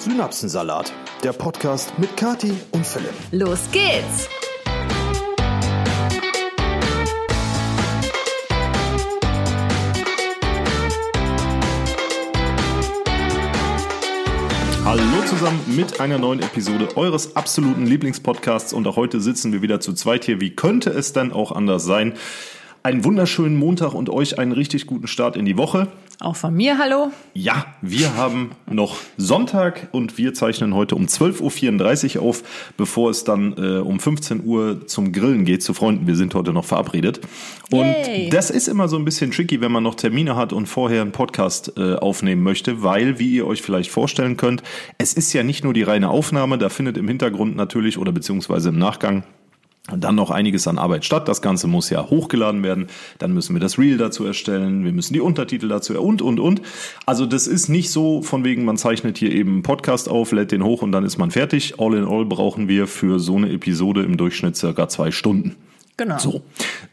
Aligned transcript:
Synapsensalat, 0.00 0.94
der 1.22 1.34
Podcast 1.34 1.92
mit 1.98 2.16
Kati 2.16 2.54
und 2.70 2.86
Philipp. 2.86 3.12
Los 3.32 3.70
geht's! 3.70 4.30
Hallo 14.86 15.02
zusammen 15.26 15.60
mit 15.66 16.00
einer 16.00 16.16
neuen 16.16 16.40
Episode 16.40 16.96
eures 16.96 17.36
absoluten 17.36 17.84
Lieblingspodcasts 17.84 18.72
und 18.72 18.86
auch 18.86 18.96
heute 18.96 19.20
sitzen 19.20 19.52
wir 19.52 19.60
wieder 19.60 19.80
zu 19.80 19.92
zweit 19.92 20.24
hier. 20.24 20.40
Wie 20.40 20.56
könnte 20.56 20.88
es 20.88 21.12
denn 21.12 21.30
auch 21.30 21.52
anders 21.52 21.84
sein? 21.84 22.14
Einen 22.82 23.04
wunderschönen 23.04 23.58
Montag 23.58 23.92
und 23.92 24.08
euch 24.08 24.38
einen 24.38 24.52
richtig 24.52 24.86
guten 24.86 25.08
Start 25.08 25.36
in 25.36 25.44
die 25.44 25.58
Woche. 25.58 25.88
Auch 26.22 26.36
von 26.36 26.52
mir, 26.52 26.76
hallo. 26.76 27.12
Ja, 27.32 27.64
wir 27.80 28.14
haben 28.14 28.50
noch 28.68 28.98
Sonntag 29.16 29.88
und 29.92 30.18
wir 30.18 30.34
zeichnen 30.34 30.74
heute 30.74 30.94
um 30.94 31.06
12.34 31.06 32.18
Uhr 32.18 32.22
auf, 32.22 32.42
bevor 32.76 33.08
es 33.08 33.24
dann 33.24 33.54
äh, 33.56 33.78
um 33.78 33.98
15 33.98 34.44
Uhr 34.44 34.86
zum 34.86 35.12
Grillen 35.12 35.46
geht 35.46 35.62
zu 35.62 35.72
Freunden. 35.72 36.06
Wir 36.06 36.16
sind 36.16 36.34
heute 36.34 36.52
noch 36.52 36.66
verabredet. 36.66 37.22
Und 37.70 37.86
Yay. 37.86 38.28
das 38.28 38.50
ist 38.50 38.68
immer 38.68 38.86
so 38.88 38.96
ein 38.96 39.06
bisschen 39.06 39.30
tricky, 39.30 39.62
wenn 39.62 39.72
man 39.72 39.82
noch 39.82 39.94
Termine 39.94 40.36
hat 40.36 40.52
und 40.52 40.66
vorher 40.66 41.00
einen 41.00 41.12
Podcast 41.12 41.72
äh, 41.78 41.94
aufnehmen 41.94 42.42
möchte, 42.42 42.82
weil, 42.82 43.18
wie 43.18 43.36
ihr 43.36 43.46
euch 43.46 43.62
vielleicht 43.62 43.90
vorstellen 43.90 44.36
könnt, 44.36 44.62
es 44.98 45.14
ist 45.14 45.32
ja 45.32 45.42
nicht 45.42 45.64
nur 45.64 45.72
die 45.72 45.84
reine 45.84 46.10
Aufnahme, 46.10 46.58
da 46.58 46.68
findet 46.68 46.98
im 46.98 47.08
Hintergrund 47.08 47.56
natürlich 47.56 47.96
oder 47.96 48.12
beziehungsweise 48.12 48.68
im 48.68 48.78
Nachgang 48.78 49.22
dann 49.86 50.14
noch 50.14 50.30
einiges 50.30 50.68
an 50.68 50.78
Arbeit 50.78 51.04
statt. 51.04 51.26
Das 51.28 51.42
Ganze 51.42 51.66
muss 51.66 51.90
ja 51.90 52.08
hochgeladen 52.08 52.62
werden. 52.62 52.86
Dann 53.18 53.32
müssen 53.32 53.54
wir 53.54 53.60
das 53.60 53.78
Reel 53.78 53.96
dazu 53.96 54.24
erstellen. 54.24 54.84
Wir 54.84 54.92
müssen 54.92 55.14
die 55.14 55.20
Untertitel 55.20 55.68
dazu 55.68 56.00
und, 56.00 56.22
und, 56.22 56.38
und. 56.38 56.62
Also 57.06 57.26
das 57.26 57.46
ist 57.46 57.68
nicht 57.68 57.90
so 57.90 58.22
von 58.22 58.44
wegen, 58.44 58.64
man 58.64 58.76
zeichnet 58.76 59.18
hier 59.18 59.32
eben 59.32 59.54
einen 59.54 59.62
Podcast 59.62 60.08
auf, 60.08 60.32
lädt 60.32 60.52
den 60.52 60.62
hoch 60.64 60.82
und 60.82 60.92
dann 60.92 61.04
ist 61.04 61.18
man 61.18 61.30
fertig. 61.30 61.74
All 61.78 61.94
in 61.94 62.04
all 62.04 62.24
brauchen 62.24 62.68
wir 62.68 62.86
für 62.86 63.18
so 63.18 63.36
eine 63.36 63.50
Episode 63.50 64.02
im 64.02 64.16
Durchschnitt 64.16 64.56
circa 64.56 64.88
zwei 64.88 65.10
Stunden. 65.10 65.56
Genau. 65.96 66.18
So, 66.18 66.42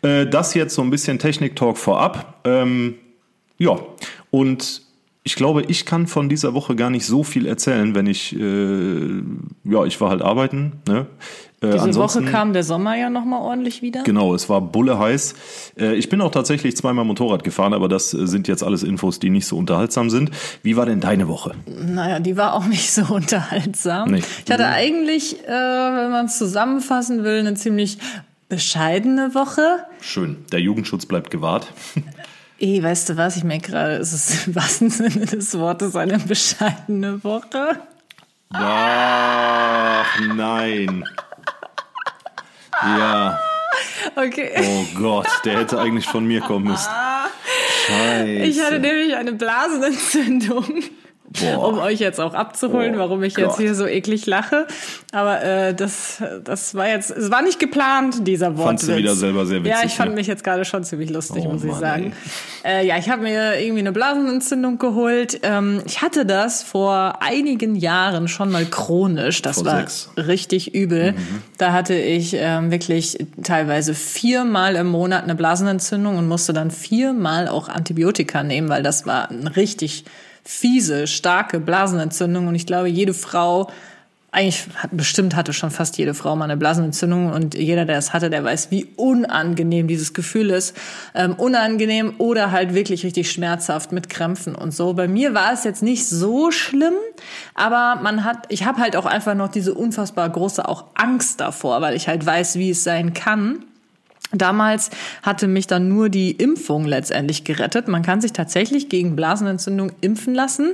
äh, 0.01 0.25
das 0.25 0.53
jetzt 0.53 0.75
so 0.75 0.81
ein 0.81 0.89
bisschen 0.89 1.19
Technik-Talk 1.19 1.77
vorab. 1.77 2.41
Ähm, 2.45 2.95
ja, 3.57 3.77
und 4.31 4.86
ich 5.28 5.36
glaube, 5.36 5.64
ich 5.67 5.86
kann 5.86 6.08
von 6.08 6.30
dieser 6.30 6.53
Woche 6.53 6.73
gar 6.78 6.89
nicht 6.89 7.06
so 7.06 7.22
viel 7.22 7.47
erzählen, 7.47 7.94
wenn 7.95 8.08
ich, 8.08 8.33
äh, 8.33 9.22
ja, 9.66 9.84
ich 9.84 10.00
war 10.00 10.09
halt 10.09 10.22
arbeiten. 10.22 10.72
Ne? 10.88 11.06
Äh, 11.59 11.72
Diese 11.73 11.95
Woche 11.95 12.23
kam 12.23 12.53
der 12.53 12.64
Sommer 12.64 12.95
ja 12.95 13.09
nochmal 13.09 13.42
ordentlich 13.42 13.81
wieder. 13.81 14.03
Genau, 14.03 14.34
es 14.34 14.47
war 14.47 14.61
bulle 14.61 14.97
heiß. 15.00 15.36
Äh, 15.78 15.95
Ich 15.95 16.08
bin 16.08 16.22
auch 16.22 16.31
tatsächlich 16.31 16.78
zweimal 16.78 17.03
Motorrad 17.03 17.44
gefahren, 17.44 17.73
aber 17.73 17.89
das 17.89 18.14
äh, 18.14 18.25
sind 18.25 18.47
jetzt 18.47 18.64
alles 18.64 18.84
Infos, 18.84 19.19
die 19.19 19.30
nicht 19.30 19.47
so 19.47 19.58
unterhaltsam 19.58 20.09
sind. 20.09 20.31
Wie 20.64 20.78
war 20.78 20.86
denn 20.86 21.02
deine 21.02 21.28
Woche? 21.28 21.56
Naja, 21.66 22.19
die 22.22 22.38
war 22.38 22.53
auch 22.53 22.66
nicht 22.75 22.89
so 22.89 23.14
unterhaltsam. 23.14 24.12
Nee. 24.12 24.22
Ich 24.45 24.50
hatte 24.53 24.67
eigentlich, 24.67 25.44
äh, 25.45 25.50
wenn 25.50 26.12
man 26.12 26.28
es 26.28 26.38
zusammenfassen 26.38 27.25
will, 27.25 27.39
eine 27.39 27.56
ziemlich 27.56 27.97
bescheidene 28.47 29.36
Woche. 29.36 29.80
Schön. 30.00 30.38
Der 30.53 30.62
Jugendschutz 30.62 31.06
bleibt 31.06 31.31
gewahrt. 31.31 31.73
Eh, 32.59 32.81
weißt 32.81 33.09
du 33.09 33.17
was, 33.17 33.38
ich 33.38 33.44
merke 33.44 33.72
gerade, 33.72 33.95
es 33.97 34.13
ist 34.13 34.47
im 34.47 34.55
wahrsten 34.55 34.89
Sinne 34.89 35.25
des 35.25 35.58
Wortes 35.58 35.95
eine 35.95 36.17
bescheidene 36.19 37.23
Woche. 37.23 37.80
Ach 38.52 40.19
nein. 40.36 41.03
Ja. 42.81 43.39
Okay. 44.16 44.52
Oh 44.58 44.85
Gott, 45.00 45.28
der 45.45 45.59
hätte 45.59 45.80
eigentlich 45.80 46.08
von 46.08 46.25
mir 46.25 46.41
kommen 46.41 46.66
müssen. 46.66 46.89
Scheiße. 47.85 48.28
Ich 48.30 48.61
hatte 48.61 48.80
nämlich 48.80 49.16
eine 49.16 49.33
Blasenentzündung. 49.33 50.83
Boah. 51.41 51.67
Um 51.69 51.80
euch 51.80 51.99
jetzt 51.99 52.19
auch 52.19 52.33
abzuholen, 52.33 52.95
Oh 52.95 52.99
warum 52.99 53.23
ich 53.23 53.38
jetzt 53.38 53.49
Gott. 53.52 53.57
hier 53.59 53.75
so 53.75 53.85
eklig 53.85 54.25
lache. 54.25 54.67
Aber 55.11 55.41
äh, 55.44 55.73
das, 55.73 56.21
das 56.44 56.75
war 56.75 56.88
jetzt, 56.89 57.11
es 57.11 57.29
war 57.31 57.41
nicht 57.41 57.59
geplant, 57.59 58.27
dieser 58.27 58.57
Wortwitz. 58.57 58.66
Fandst 58.66 58.88
du 58.89 58.97
wieder 58.97 59.16
selber 59.16 59.45
sehr 59.45 59.59
witzig, 59.63 59.71
Ja, 59.79 59.85
ich 59.85 59.94
fand 59.94 60.11
ne? 60.11 60.16
mich 60.16 60.27
jetzt 60.27 60.44
gerade 60.44 60.66
schon 60.66 60.84
ziemlich 60.84 61.09
lustig, 61.09 61.44
Oh 61.47 61.51
muss 61.53 61.63
ich 61.63 61.72
Mann, 61.72 61.79
sagen. 61.79 62.13
Äh, 62.66 62.85
ja, 62.88 62.97
ich 62.97 63.09
habe 63.09 63.22
mir 63.23 63.59
irgendwie 63.59 63.79
eine 63.79 63.91
Blasenentzündung 63.91 64.78
geholt. 64.79 65.39
Ähm, 65.44 65.81
ich 65.85 66.01
hatte 66.01 66.25
das 66.25 66.63
vor 66.63 67.19
einigen 67.22 67.75
Jahren 67.75 68.28
schon 68.28 68.51
mal 68.51 68.66
chronisch. 68.66 69.41
Das 69.41 69.57
Vor 69.57 69.66
war 69.66 69.79
sechs. 69.79 70.09
richtig 70.17 70.73
übel. 70.75 71.16
Da 71.57 71.72
hatte 71.73 71.94
ich 71.95 72.35
ähm, 72.38 72.72
wirklich 72.72 73.17
teilweise 73.44 73.94
viermal 73.94 74.75
im 74.75 74.88
Monat 74.88 75.23
eine 75.23 75.35
Blasenentzündung 75.35 76.17
und 76.17 76.28
musste 76.28 76.53
dann 76.53 76.72
viermal 76.72 77.47
auch 77.47 77.69
Antibiotika 77.69 78.44
nehmen, 78.44 78.69
weil 78.69 78.83
das 78.83 79.06
war 79.06 79.29
ein 79.31 79.47
richtig 79.47 80.06
fiese, 80.47 81.08
starke 81.08 81.59
Blasenentzündung. 81.59 82.47
Und 82.47 82.56
ich 82.56 82.66
glaube, 82.66 82.88
jede 82.88 83.13
Frau, 83.13 83.69
eigentlich 84.31 84.66
hat, 84.75 84.91
bestimmt 84.94 85.35
hatte 85.35 85.52
schon 85.52 85.72
fast 85.72 85.97
jede 85.97 86.13
Frau 86.13 86.35
mal 86.35 86.46
eine 86.46 86.56
Blasenentzündung 86.56 87.31
und 87.31 87.53
jeder, 87.53 87.85
der 87.85 87.97
es 87.97 88.13
hatte, 88.13 88.30
der 88.30 88.44
weiß, 88.44 88.72
wie 88.72 88.86
unangenehm 88.96 89.88
dieses 89.88 90.13
Gefühl 90.13 90.50
ist. 90.52 90.75
Ähm, 91.13 91.34
unangenehm 91.34 92.16
oder 92.18 92.52
halt 92.52 92.74
wirklich 92.74 93.03
richtig 93.03 93.30
schmerzhaft 93.30 93.91
mit 93.91 94.09
Krämpfen 94.09 94.56
und 94.56 94.72
so. 94.72 94.94
Bei 94.94 95.07
mir 95.07 95.34
war 95.34 95.52
es 95.52 95.66
jetzt 95.66 95.84
nicht 95.84 96.07
so 96.07 96.52
schlimm, 96.52 96.96
aber 97.53 98.02
man 98.02 98.24
hat, 98.24 98.46
ich 98.50 98.66
habe 98.66 98.80
halt 98.80 98.96
auch 98.96 99.06
einfach 99.06 99.36
noch 99.36 99.50
diese 99.50 99.74
unfassbar 99.74 100.30
große 100.30 100.68
auch 100.68 100.86
Angst 100.94 101.41
davor, 101.41 101.81
weil 101.81 101.96
ich 101.96 102.07
halt 102.07 102.25
weiß, 102.25 102.56
wie 102.56 102.69
es 102.69 102.84
sein 102.84 103.13
kann. 103.13 103.66
Damals 104.33 104.89
hatte 105.23 105.47
mich 105.47 105.67
dann 105.67 105.88
nur 105.88 106.09
die 106.09 106.31
Impfung 106.31 106.85
letztendlich 106.85 107.45
gerettet. 107.45 107.88
Man 107.88 108.01
kann 108.03 108.19
sich 108.19 108.33
tatsächlich 108.33 108.89
gegen 108.89 109.15
Blasenentzündung 109.15 109.93
impfen 110.01 110.35
lassen. 110.35 110.73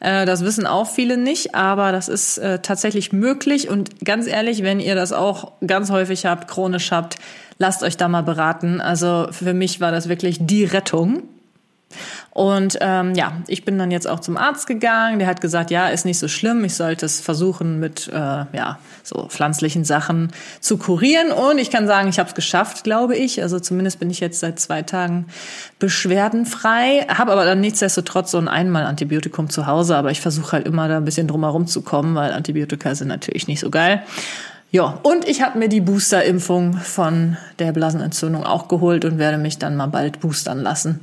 Äh, 0.00 0.24
Das 0.24 0.42
wissen 0.42 0.66
auch 0.66 0.88
viele 0.90 1.18
nicht, 1.18 1.54
aber 1.54 1.92
das 1.92 2.08
ist 2.08 2.38
äh, 2.38 2.60
tatsächlich 2.60 3.12
möglich. 3.12 3.68
Und 3.68 4.04
ganz 4.04 4.26
ehrlich, 4.26 4.62
wenn 4.62 4.80
ihr 4.80 4.94
das 4.94 5.12
auch 5.12 5.52
ganz 5.66 5.90
häufig 5.90 6.24
habt, 6.24 6.48
chronisch 6.48 6.92
habt, 6.92 7.16
lasst 7.58 7.82
euch 7.82 7.96
da 7.96 8.08
mal 8.08 8.22
beraten. 8.22 8.80
Also 8.80 9.28
für 9.30 9.52
mich 9.52 9.80
war 9.80 9.92
das 9.92 10.08
wirklich 10.08 10.38
die 10.40 10.64
Rettung. 10.64 11.22
Und 12.30 12.78
ähm, 12.80 13.14
ja, 13.14 13.32
ich 13.46 13.64
bin 13.64 13.78
dann 13.78 13.90
jetzt 13.90 14.08
auch 14.08 14.20
zum 14.20 14.36
Arzt 14.36 14.66
gegangen. 14.66 15.18
Der 15.18 15.28
hat 15.28 15.40
gesagt, 15.40 15.70
ja, 15.70 15.88
ist 15.88 16.04
nicht 16.04 16.18
so 16.18 16.28
schlimm. 16.28 16.64
Ich 16.64 16.74
sollte 16.74 17.06
es 17.06 17.20
versuchen 17.20 17.78
mit 17.78 18.08
äh, 18.08 18.12
ja 18.16 18.78
so 19.02 19.28
pflanzlichen 19.28 19.84
Sachen 19.84 20.32
zu 20.60 20.76
kurieren. 20.76 21.30
Und 21.30 21.58
ich 21.58 21.70
kann 21.70 21.86
sagen, 21.86 22.08
ich 22.08 22.18
habe 22.18 22.28
es 22.28 22.34
geschafft, 22.34 22.84
glaube 22.84 23.16
ich. 23.16 23.42
Also 23.42 23.60
zumindest 23.60 24.00
bin 24.00 24.10
ich 24.10 24.20
jetzt 24.20 24.40
seit 24.40 24.58
zwei 24.58 24.82
Tagen 24.82 25.26
beschwerdenfrei. 25.78 27.06
Habe 27.08 27.32
aber 27.32 27.44
dann 27.44 27.60
nichtsdestotrotz 27.60 28.32
so 28.32 28.38
ein 28.38 28.48
einmal 28.48 28.84
Antibiotikum 28.84 29.48
zu 29.48 29.66
Hause. 29.66 29.96
Aber 29.96 30.10
ich 30.10 30.20
versuche 30.20 30.52
halt 30.52 30.66
immer 30.66 30.88
da 30.88 30.96
ein 30.96 31.04
bisschen 31.04 31.28
drumherum 31.28 31.66
zu 31.66 31.82
kommen, 31.82 32.14
weil 32.14 32.32
Antibiotika 32.32 32.94
sind 32.94 33.08
natürlich 33.08 33.46
nicht 33.46 33.60
so 33.60 33.70
geil. 33.70 34.02
Ja, 34.74 34.98
und 35.04 35.28
ich 35.28 35.40
habe 35.40 35.56
mir 35.56 35.68
die 35.68 35.80
Boosterimpfung 35.80 36.72
von 36.78 37.36
der 37.60 37.70
Blasenentzündung 37.70 38.42
auch 38.42 38.66
geholt 38.66 39.04
und 39.04 39.18
werde 39.18 39.38
mich 39.38 39.58
dann 39.58 39.76
mal 39.76 39.86
bald 39.86 40.18
boostern 40.18 40.58
lassen. 40.58 40.98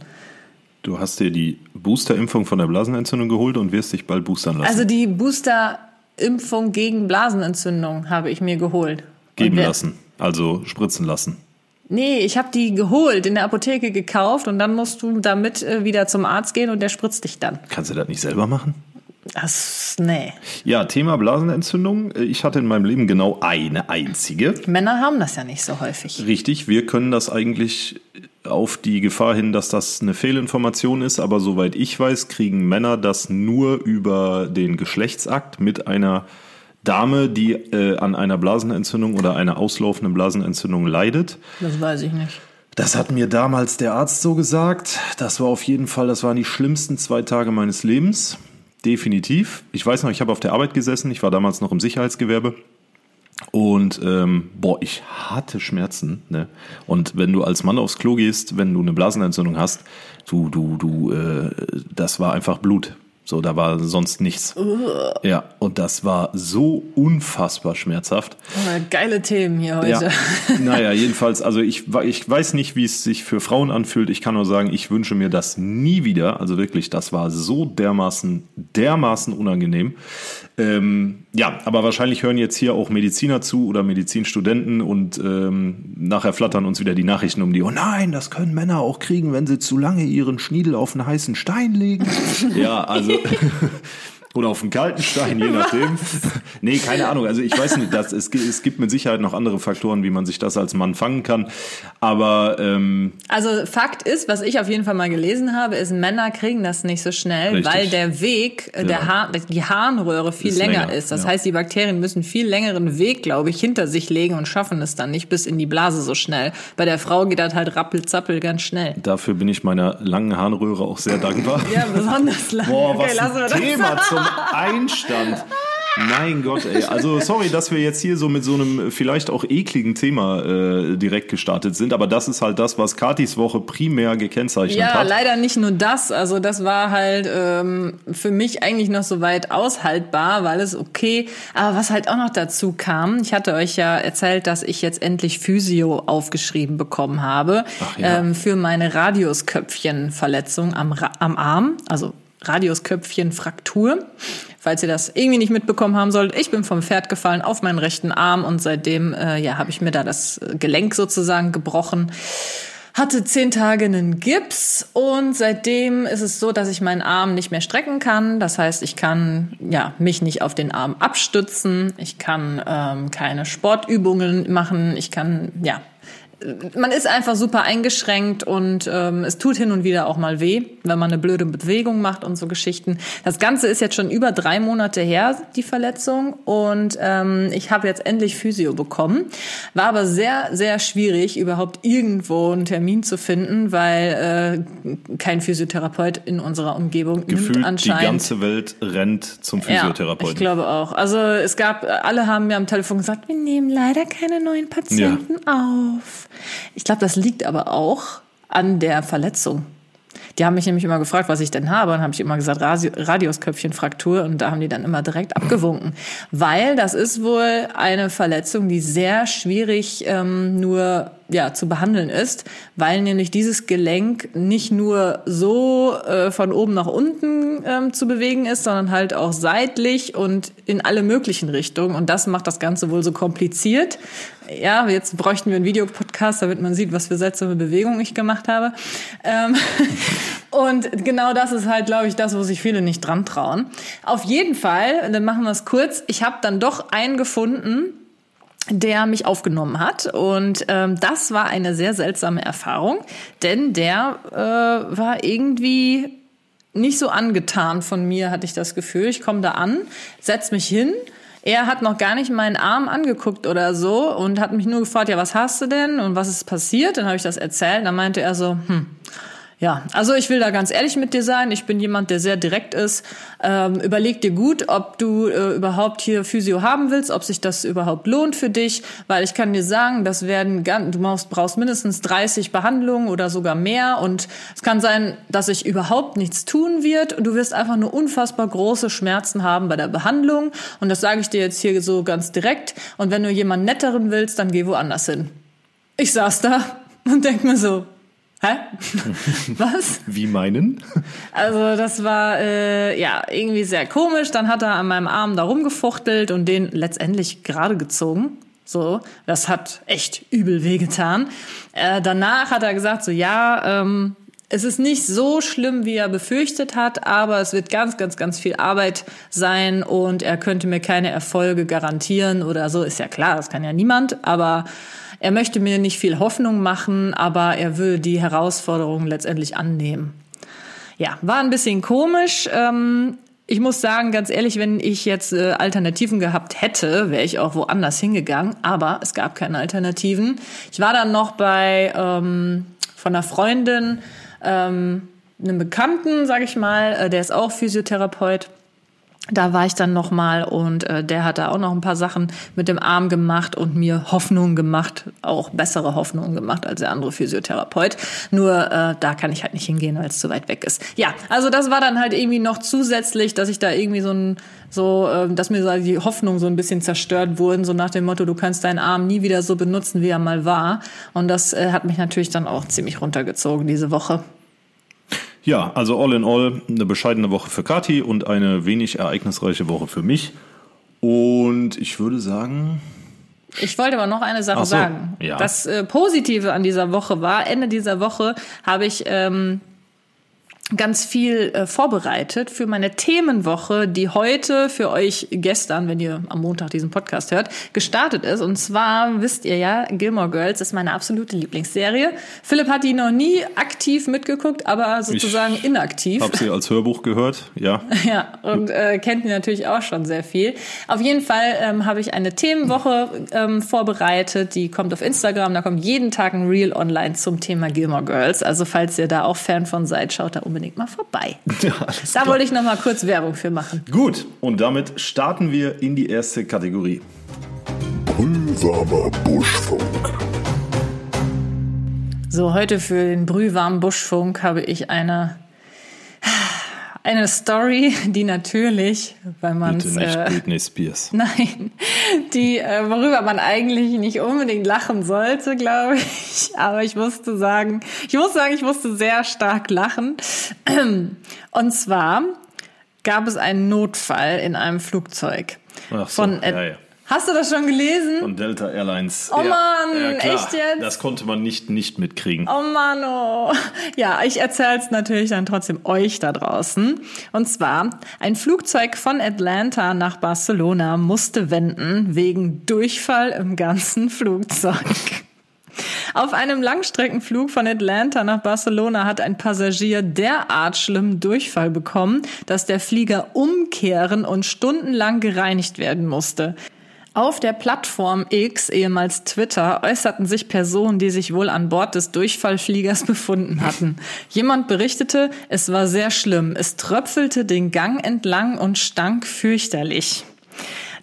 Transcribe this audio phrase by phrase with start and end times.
[0.84, 4.69] Du hast dir die Boosterimpfung von der Blasenentzündung geholt und wirst dich bald boostern lassen.
[4.69, 9.03] Also die Boosterimpfung gegen Blasenentzündung habe ich mir geholt.
[9.36, 10.00] Geben lassen.
[10.18, 11.38] Also spritzen lassen.
[11.88, 15.84] Nee, ich habe die geholt, in der Apotheke gekauft und dann musst du damit äh,
[15.84, 17.59] wieder zum Arzt gehen und der spritzt dich dann.
[17.69, 18.74] Kannst du das nicht selber machen?
[19.34, 20.34] Das, nee.
[20.63, 22.13] Ja, Thema Blasenentzündung.
[22.16, 24.56] Ich hatte in meinem Leben genau eine einzige.
[24.66, 26.24] Männer haben das ja nicht so häufig.
[26.25, 28.00] Richtig, wir können das eigentlich
[28.44, 32.97] auf die Gefahr hin, dass das eine Fehlinformation ist, aber soweit ich weiß, kriegen Männer
[32.97, 36.25] das nur über den Geschlechtsakt mit einer
[36.83, 41.38] Dame, die äh, an einer Blasenentzündung oder einer auslaufenden Blasenentzündung leidet.
[41.60, 42.42] Das weiß ich nicht.
[42.75, 45.00] Das hat mir damals der Arzt so gesagt.
[45.18, 48.38] Das war auf jeden Fall, das waren die schlimmsten zwei Tage meines Lebens.
[48.86, 49.63] Definitiv.
[49.74, 51.12] Ich weiß noch, ich habe auf der Arbeit gesessen.
[51.12, 52.56] Ich war damals noch im Sicherheitsgewerbe.
[53.52, 56.22] Und ähm, boah, ich hatte Schmerzen.
[56.30, 56.48] Ne?
[56.88, 59.82] Und wenn du als Mann aufs Klo gehst, wenn du eine Blasenentzündung hast,
[60.28, 61.50] du, du, du, äh,
[61.94, 62.96] das war einfach Blut.
[63.24, 64.56] So, da war sonst nichts.
[65.24, 68.36] Ja, und das war so unfassbar schmerzhaft.
[68.56, 69.90] Oh, geile Themen hier heute.
[69.90, 70.60] Ja.
[70.60, 74.10] naja, jedenfalls, also ich, ich weiß nicht, wie es sich für Frauen anfühlt.
[74.10, 76.42] Ich kann nur sagen, ich wünsche mir das nie wieder.
[76.42, 79.96] Also wirklich, das war so dermaßen, dermaßen unangenehm.
[80.62, 86.34] Ähm, ja, aber wahrscheinlich hören jetzt hier auch Mediziner zu oder Medizinstudenten und ähm, nachher
[86.34, 87.63] flattern uns wieder die Nachrichten um die.
[87.63, 91.08] Oh nein, das können Männer auch kriegen, wenn sie zu lange ihren Schniedel auf einen
[91.08, 92.06] heißen Stein legen.
[92.56, 93.13] ja, also
[94.33, 95.98] Oder auf einen kalten Stein, je nachdem.
[96.62, 97.28] nee, keine Ahnung.
[97.28, 100.25] Also ich weiß nicht, dass es, es gibt mit Sicherheit noch andere Faktoren, wie man
[100.25, 101.48] sich das als Mann fangen kann.
[102.00, 106.31] Aber ähm, also Fakt ist, was ich auf jeden Fall mal gelesen habe, ist, Männer
[106.31, 107.74] kriegen das nicht so schnell, richtig.
[107.74, 111.12] weil der Weg, äh, der Haar, die Harnröhre viel ist länger, länger, ist.
[111.12, 111.30] Das ja.
[111.30, 114.95] heißt, die Bakterien müssen viel längeren Weg, glaube ich, hinter sich legen und schaffen es
[114.95, 116.54] dann nicht bis in die Blase so schnell.
[116.78, 118.95] Bei der Frau geht das halt rappelzappel ganz schnell.
[119.04, 121.62] Dafür bin ich meiner langen Harnröhre auch sehr dankbar.
[121.74, 122.68] ja, besonders lang.
[122.68, 124.20] Boah, was okay, ein Thema zum
[124.51, 125.44] Einstand.
[125.97, 126.83] Mein Gott, ey.
[126.85, 130.97] Also sorry, dass wir jetzt hier so mit so einem vielleicht auch ekligen Thema äh,
[130.97, 135.09] direkt gestartet sind, aber das ist halt das, was Katis Woche primär gekennzeichnet ja, hat.
[135.09, 136.12] Ja, leider nicht nur das.
[136.13, 141.27] Also das war halt ähm, für mich eigentlich noch so weit aushaltbar, weil es okay.
[141.53, 145.01] Aber was halt auch noch dazu kam, ich hatte euch ja erzählt, dass ich jetzt
[145.01, 147.65] endlich Physio aufgeschrieben bekommen habe
[147.97, 148.19] ja.
[148.19, 152.13] ähm, für meine Radiusköpfchenverletzung am, am Arm, also
[152.44, 154.06] Radiusköpfchen Fraktur.
[154.60, 157.80] Falls ihr das irgendwie nicht mitbekommen haben solltet, ich bin vom Pferd gefallen auf meinen
[157.80, 162.12] rechten Arm und seitdem äh, ja habe ich mir da das Gelenk sozusagen gebrochen.
[162.94, 167.50] Hatte zehn Tage einen Gips und seitdem ist es so, dass ich meinen Arm nicht
[167.50, 168.42] mehr strecken kann.
[168.42, 173.46] Das heißt, ich kann ja mich nicht auf den Arm abstützen, ich kann ähm, keine
[173.46, 175.82] Sportübungen machen, ich kann ja
[176.76, 180.64] man ist einfach super eingeschränkt und ähm, es tut hin und wieder auch mal weh,
[180.84, 182.98] wenn man eine blöde Bewegung macht und so Geschichten.
[183.24, 187.88] Das Ganze ist jetzt schon über drei Monate her, die Verletzung, und ähm, ich habe
[187.88, 189.26] jetzt endlich Physio bekommen.
[189.74, 196.22] War aber sehr, sehr schwierig, überhaupt irgendwo einen Termin zu finden, weil äh, kein Physiotherapeut
[196.26, 198.02] in unserer Umgebung Gefühlt nimmt anscheinend.
[198.02, 200.28] Die ganze Welt rennt zum Physiotherapeuten.
[200.28, 200.94] Ja, ich glaube auch.
[200.94, 205.36] Also es gab, alle haben mir am Telefon gesagt, wir nehmen leider keine neuen Patienten
[205.46, 205.90] ja.
[205.98, 206.28] auf.
[206.75, 209.66] Ich glaube, das liegt aber auch an der Verletzung.
[210.38, 211.94] Die haben mich nämlich immer gefragt, was ich denn habe.
[211.94, 214.24] Und habe ich immer gesagt, Radiusköpfchenfraktur.
[214.24, 215.94] Und da haben die dann immer direkt abgewunken.
[216.31, 222.45] Weil das ist wohl eine Verletzung, die sehr schwierig ähm, nur ja, zu behandeln ist,
[222.75, 228.45] weil nämlich dieses Gelenk nicht nur so äh, von oben nach unten ähm, zu bewegen
[228.45, 231.95] ist, sondern halt auch seitlich und in alle möglichen Richtungen.
[231.95, 233.98] Und das macht das Ganze wohl so kompliziert.
[234.60, 238.48] Ja, jetzt bräuchten wir einen Videopodcast, damit man sieht, was für seltsame Bewegungen ich gemacht
[238.48, 238.74] habe.
[239.24, 239.56] Ähm,
[240.51, 243.68] und genau das ist halt, glaube ich, das, wo sich viele nicht dran trauen.
[244.04, 246.04] Auf jeden Fall, dann machen wir es kurz.
[246.07, 247.94] Ich habe dann doch einen gefunden,
[248.71, 250.06] der mich aufgenommen hat.
[250.13, 253.00] Und ähm, das war eine sehr seltsame Erfahrung,
[253.44, 256.18] denn der äh, war irgendwie
[256.73, 259.07] nicht so angetan von mir, hatte ich das Gefühl.
[259.07, 259.79] Ich komme da an,
[260.19, 260.94] setz mich hin.
[261.44, 265.09] Er hat noch gar nicht meinen Arm angeguckt oder so und hat mich nur gefragt,
[265.09, 266.97] ja, was hast du denn und was ist passiert?
[266.97, 267.85] Dann habe ich das erzählt.
[267.85, 268.85] Dann meinte er so, hm,
[269.62, 271.52] ja, also ich will da ganz ehrlich mit dir sein.
[271.52, 273.06] Ich bin jemand, der sehr direkt ist.
[273.44, 277.63] Ähm, überleg dir gut, ob du äh, überhaupt hier Physio haben willst, ob sich das
[277.63, 282.02] überhaupt lohnt für dich, weil ich kann dir sagen, das werden du brauchst, brauchst mindestens
[282.02, 287.14] 30 Behandlungen oder sogar mehr und es kann sein, dass sich überhaupt nichts tun wird
[287.14, 291.22] und du wirst einfach nur unfassbar große Schmerzen haben bei der Behandlung und das sage
[291.22, 294.66] ich dir jetzt hier so ganz direkt und wenn du jemanden netteren willst, dann geh
[294.66, 295.30] woanders hin.
[295.97, 296.66] Ich saß da
[297.06, 297.85] und denk mir so,
[298.42, 298.57] Hä?
[299.57, 300.02] Was?
[300.07, 300.83] Wie meinen?
[301.31, 304.31] Also das war äh, ja irgendwie sehr komisch.
[304.31, 308.40] Dann hat er an meinem Arm da rumgefuchtelt und den letztendlich gerade gezogen.
[308.66, 311.28] So, das hat echt übel wehgetan.
[311.74, 314.16] Äh, danach hat er gesagt, so ja, ähm,
[314.50, 318.40] es ist nicht so schlimm, wie er befürchtet hat, aber es wird ganz, ganz, ganz
[318.40, 322.83] viel Arbeit sein und er könnte mir keine Erfolge garantieren oder so.
[322.83, 324.66] Ist ja klar, das kann ja niemand, aber
[325.21, 330.16] er möchte mir nicht viel Hoffnung machen, aber er will die Herausforderung letztendlich annehmen.
[330.97, 332.49] Ja, war ein bisschen komisch.
[332.51, 337.37] Ähm, ich muss sagen, ganz ehrlich, wenn ich jetzt äh, Alternativen gehabt hätte, wäre ich
[337.37, 338.56] auch woanders hingegangen.
[338.63, 340.40] Aber es gab keine Alternativen.
[340.71, 343.99] Ich war dann noch bei ähm, von einer Freundin,
[344.44, 345.07] ähm,
[345.40, 348.49] einem Bekannten, sage ich mal, äh, der ist auch Physiotherapeut
[349.30, 351.95] da war ich dann noch mal und äh, der hat da auch noch ein paar
[351.95, 356.92] Sachen mit dem Arm gemacht und mir Hoffnung gemacht, auch bessere Hoffnungen gemacht als der
[356.92, 357.97] andere Physiotherapeut.
[358.31, 360.81] Nur äh, da kann ich halt nicht hingehen, weil es zu weit weg ist.
[360.95, 364.37] Ja, also das war dann halt irgendwie noch zusätzlich, dass ich da irgendwie so ein
[364.71, 368.06] so, äh, dass mir so die Hoffnung so ein bisschen zerstört wurden, so nach dem
[368.06, 370.80] Motto, du kannst deinen Arm nie wieder so benutzen, wie er mal war.
[371.13, 374.23] Und das äh, hat mich natürlich dann auch ziemlich runtergezogen diese Woche.
[375.44, 379.88] Ja, also all in all eine bescheidene Woche für Kati und eine wenig ereignisreiche Woche
[379.88, 380.33] für mich.
[381.00, 382.80] Und ich würde sagen,
[383.60, 385.18] Ich wollte aber noch eine Sache Ach so, sagen.
[385.19, 385.38] ja.
[385.38, 389.62] Das äh, Positive an dieser Woche war, Ende dieser Woche habe ich ähm,
[390.75, 396.42] ganz viel äh, vorbereitet für meine Themenwoche, die heute für euch gestern, wenn ihr am
[396.42, 398.42] Montag diesen Podcast hört, gestartet ist.
[398.42, 402.11] Und zwar wisst ihr ja, Gilmore Girls ist meine absolute Lieblingsserie.
[402.44, 406.21] Philipp hat die noch nie aktiv mitgeguckt, aber sozusagen inaktiv.
[406.21, 407.81] habe sie als Hörbuch gehört, ja.
[408.04, 410.56] Ja, und äh, kennt die natürlich auch schon sehr viel.
[410.87, 415.61] Auf jeden Fall ähm, habe ich eine Themenwoche ähm, vorbereitet, die kommt auf Instagram, da
[415.61, 418.42] kommt jeden Tag ein Reel online zum Thema Gilmore Girls.
[418.44, 421.37] Also falls ihr da auch Fan von seid, schaut da unbedingt mal vorbei.
[421.61, 422.27] ja Da klar.
[422.27, 423.83] wollte ich noch mal kurz Werbung für machen.
[423.91, 427.01] Gut, und damit starten wir in die erste Kategorie.
[428.06, 429.81] Brühwarmer Buschfunk.
[432.30, 435.37] So, heute für den brühwarmen Buschfunk habe ich eine
[437.03, 441.09] eine Story, die natürlich, weil man Bitte nicht äh, Britney Spears.
[441.13, 441.71] Nein,
[442.33, 446.51] die, äh, worüber man eigentlich nicht unbedingt lachen sollte, glaube ich.
[446.57, 450.18] Aber ich musste sagen, ich muss sagen, ich musste sehr stark lachen.
[451.51, 452.23] Und zwar
[453.03, 455.57] gab es einen Notfall in einem Flugzeug.
[455.91, 456.75] Ach so, von, ja, ja.
[457.11, 458.19] Hast du das schon gelesen?
[458.21, 459.31] Von Delta Airlines.
[459.35, 460.33] Oh ja, Mann, ja, klar.
[460.33, 460.81] echt jetzt?
[460.81, 462.47] Das konnte man nicht, nicht mitkriegen.
[462.47, 463.51] Oh Mann, oh.
[463.97, 467.01] Ja, ich erzähle es natürlich dann trotzdem euch da draußen.
[467.33, 467.89] Und zwar,
[468.21, 475.25] ein Flugzeug von Atlanta nach Barcelona musste wenden wegen Durchfall im ganzen Flugzeug.
[476.13, 482.65] Auf einem Langstreckenflug von Atlanta nach Barcelona hat ein Passagier derart schlimmen Durchfall bekommen, dass
[482.65, 486.56] der Flieger umkehren und stundenlang gereinigt werden musste.
[487.13, 492.11] Auf der Plattform X, ehemals Twitter, äußerten sich Personen, die sich wohl an Bord des
[492.11, 493.97] Durchfallfliegers befunden hatten.
[494.30, 496.56] Jemand berichtete, es war sehr schlimm.
[496.56, 500.23] Es tröpfelte den Gang entlang und stank fürchterlich.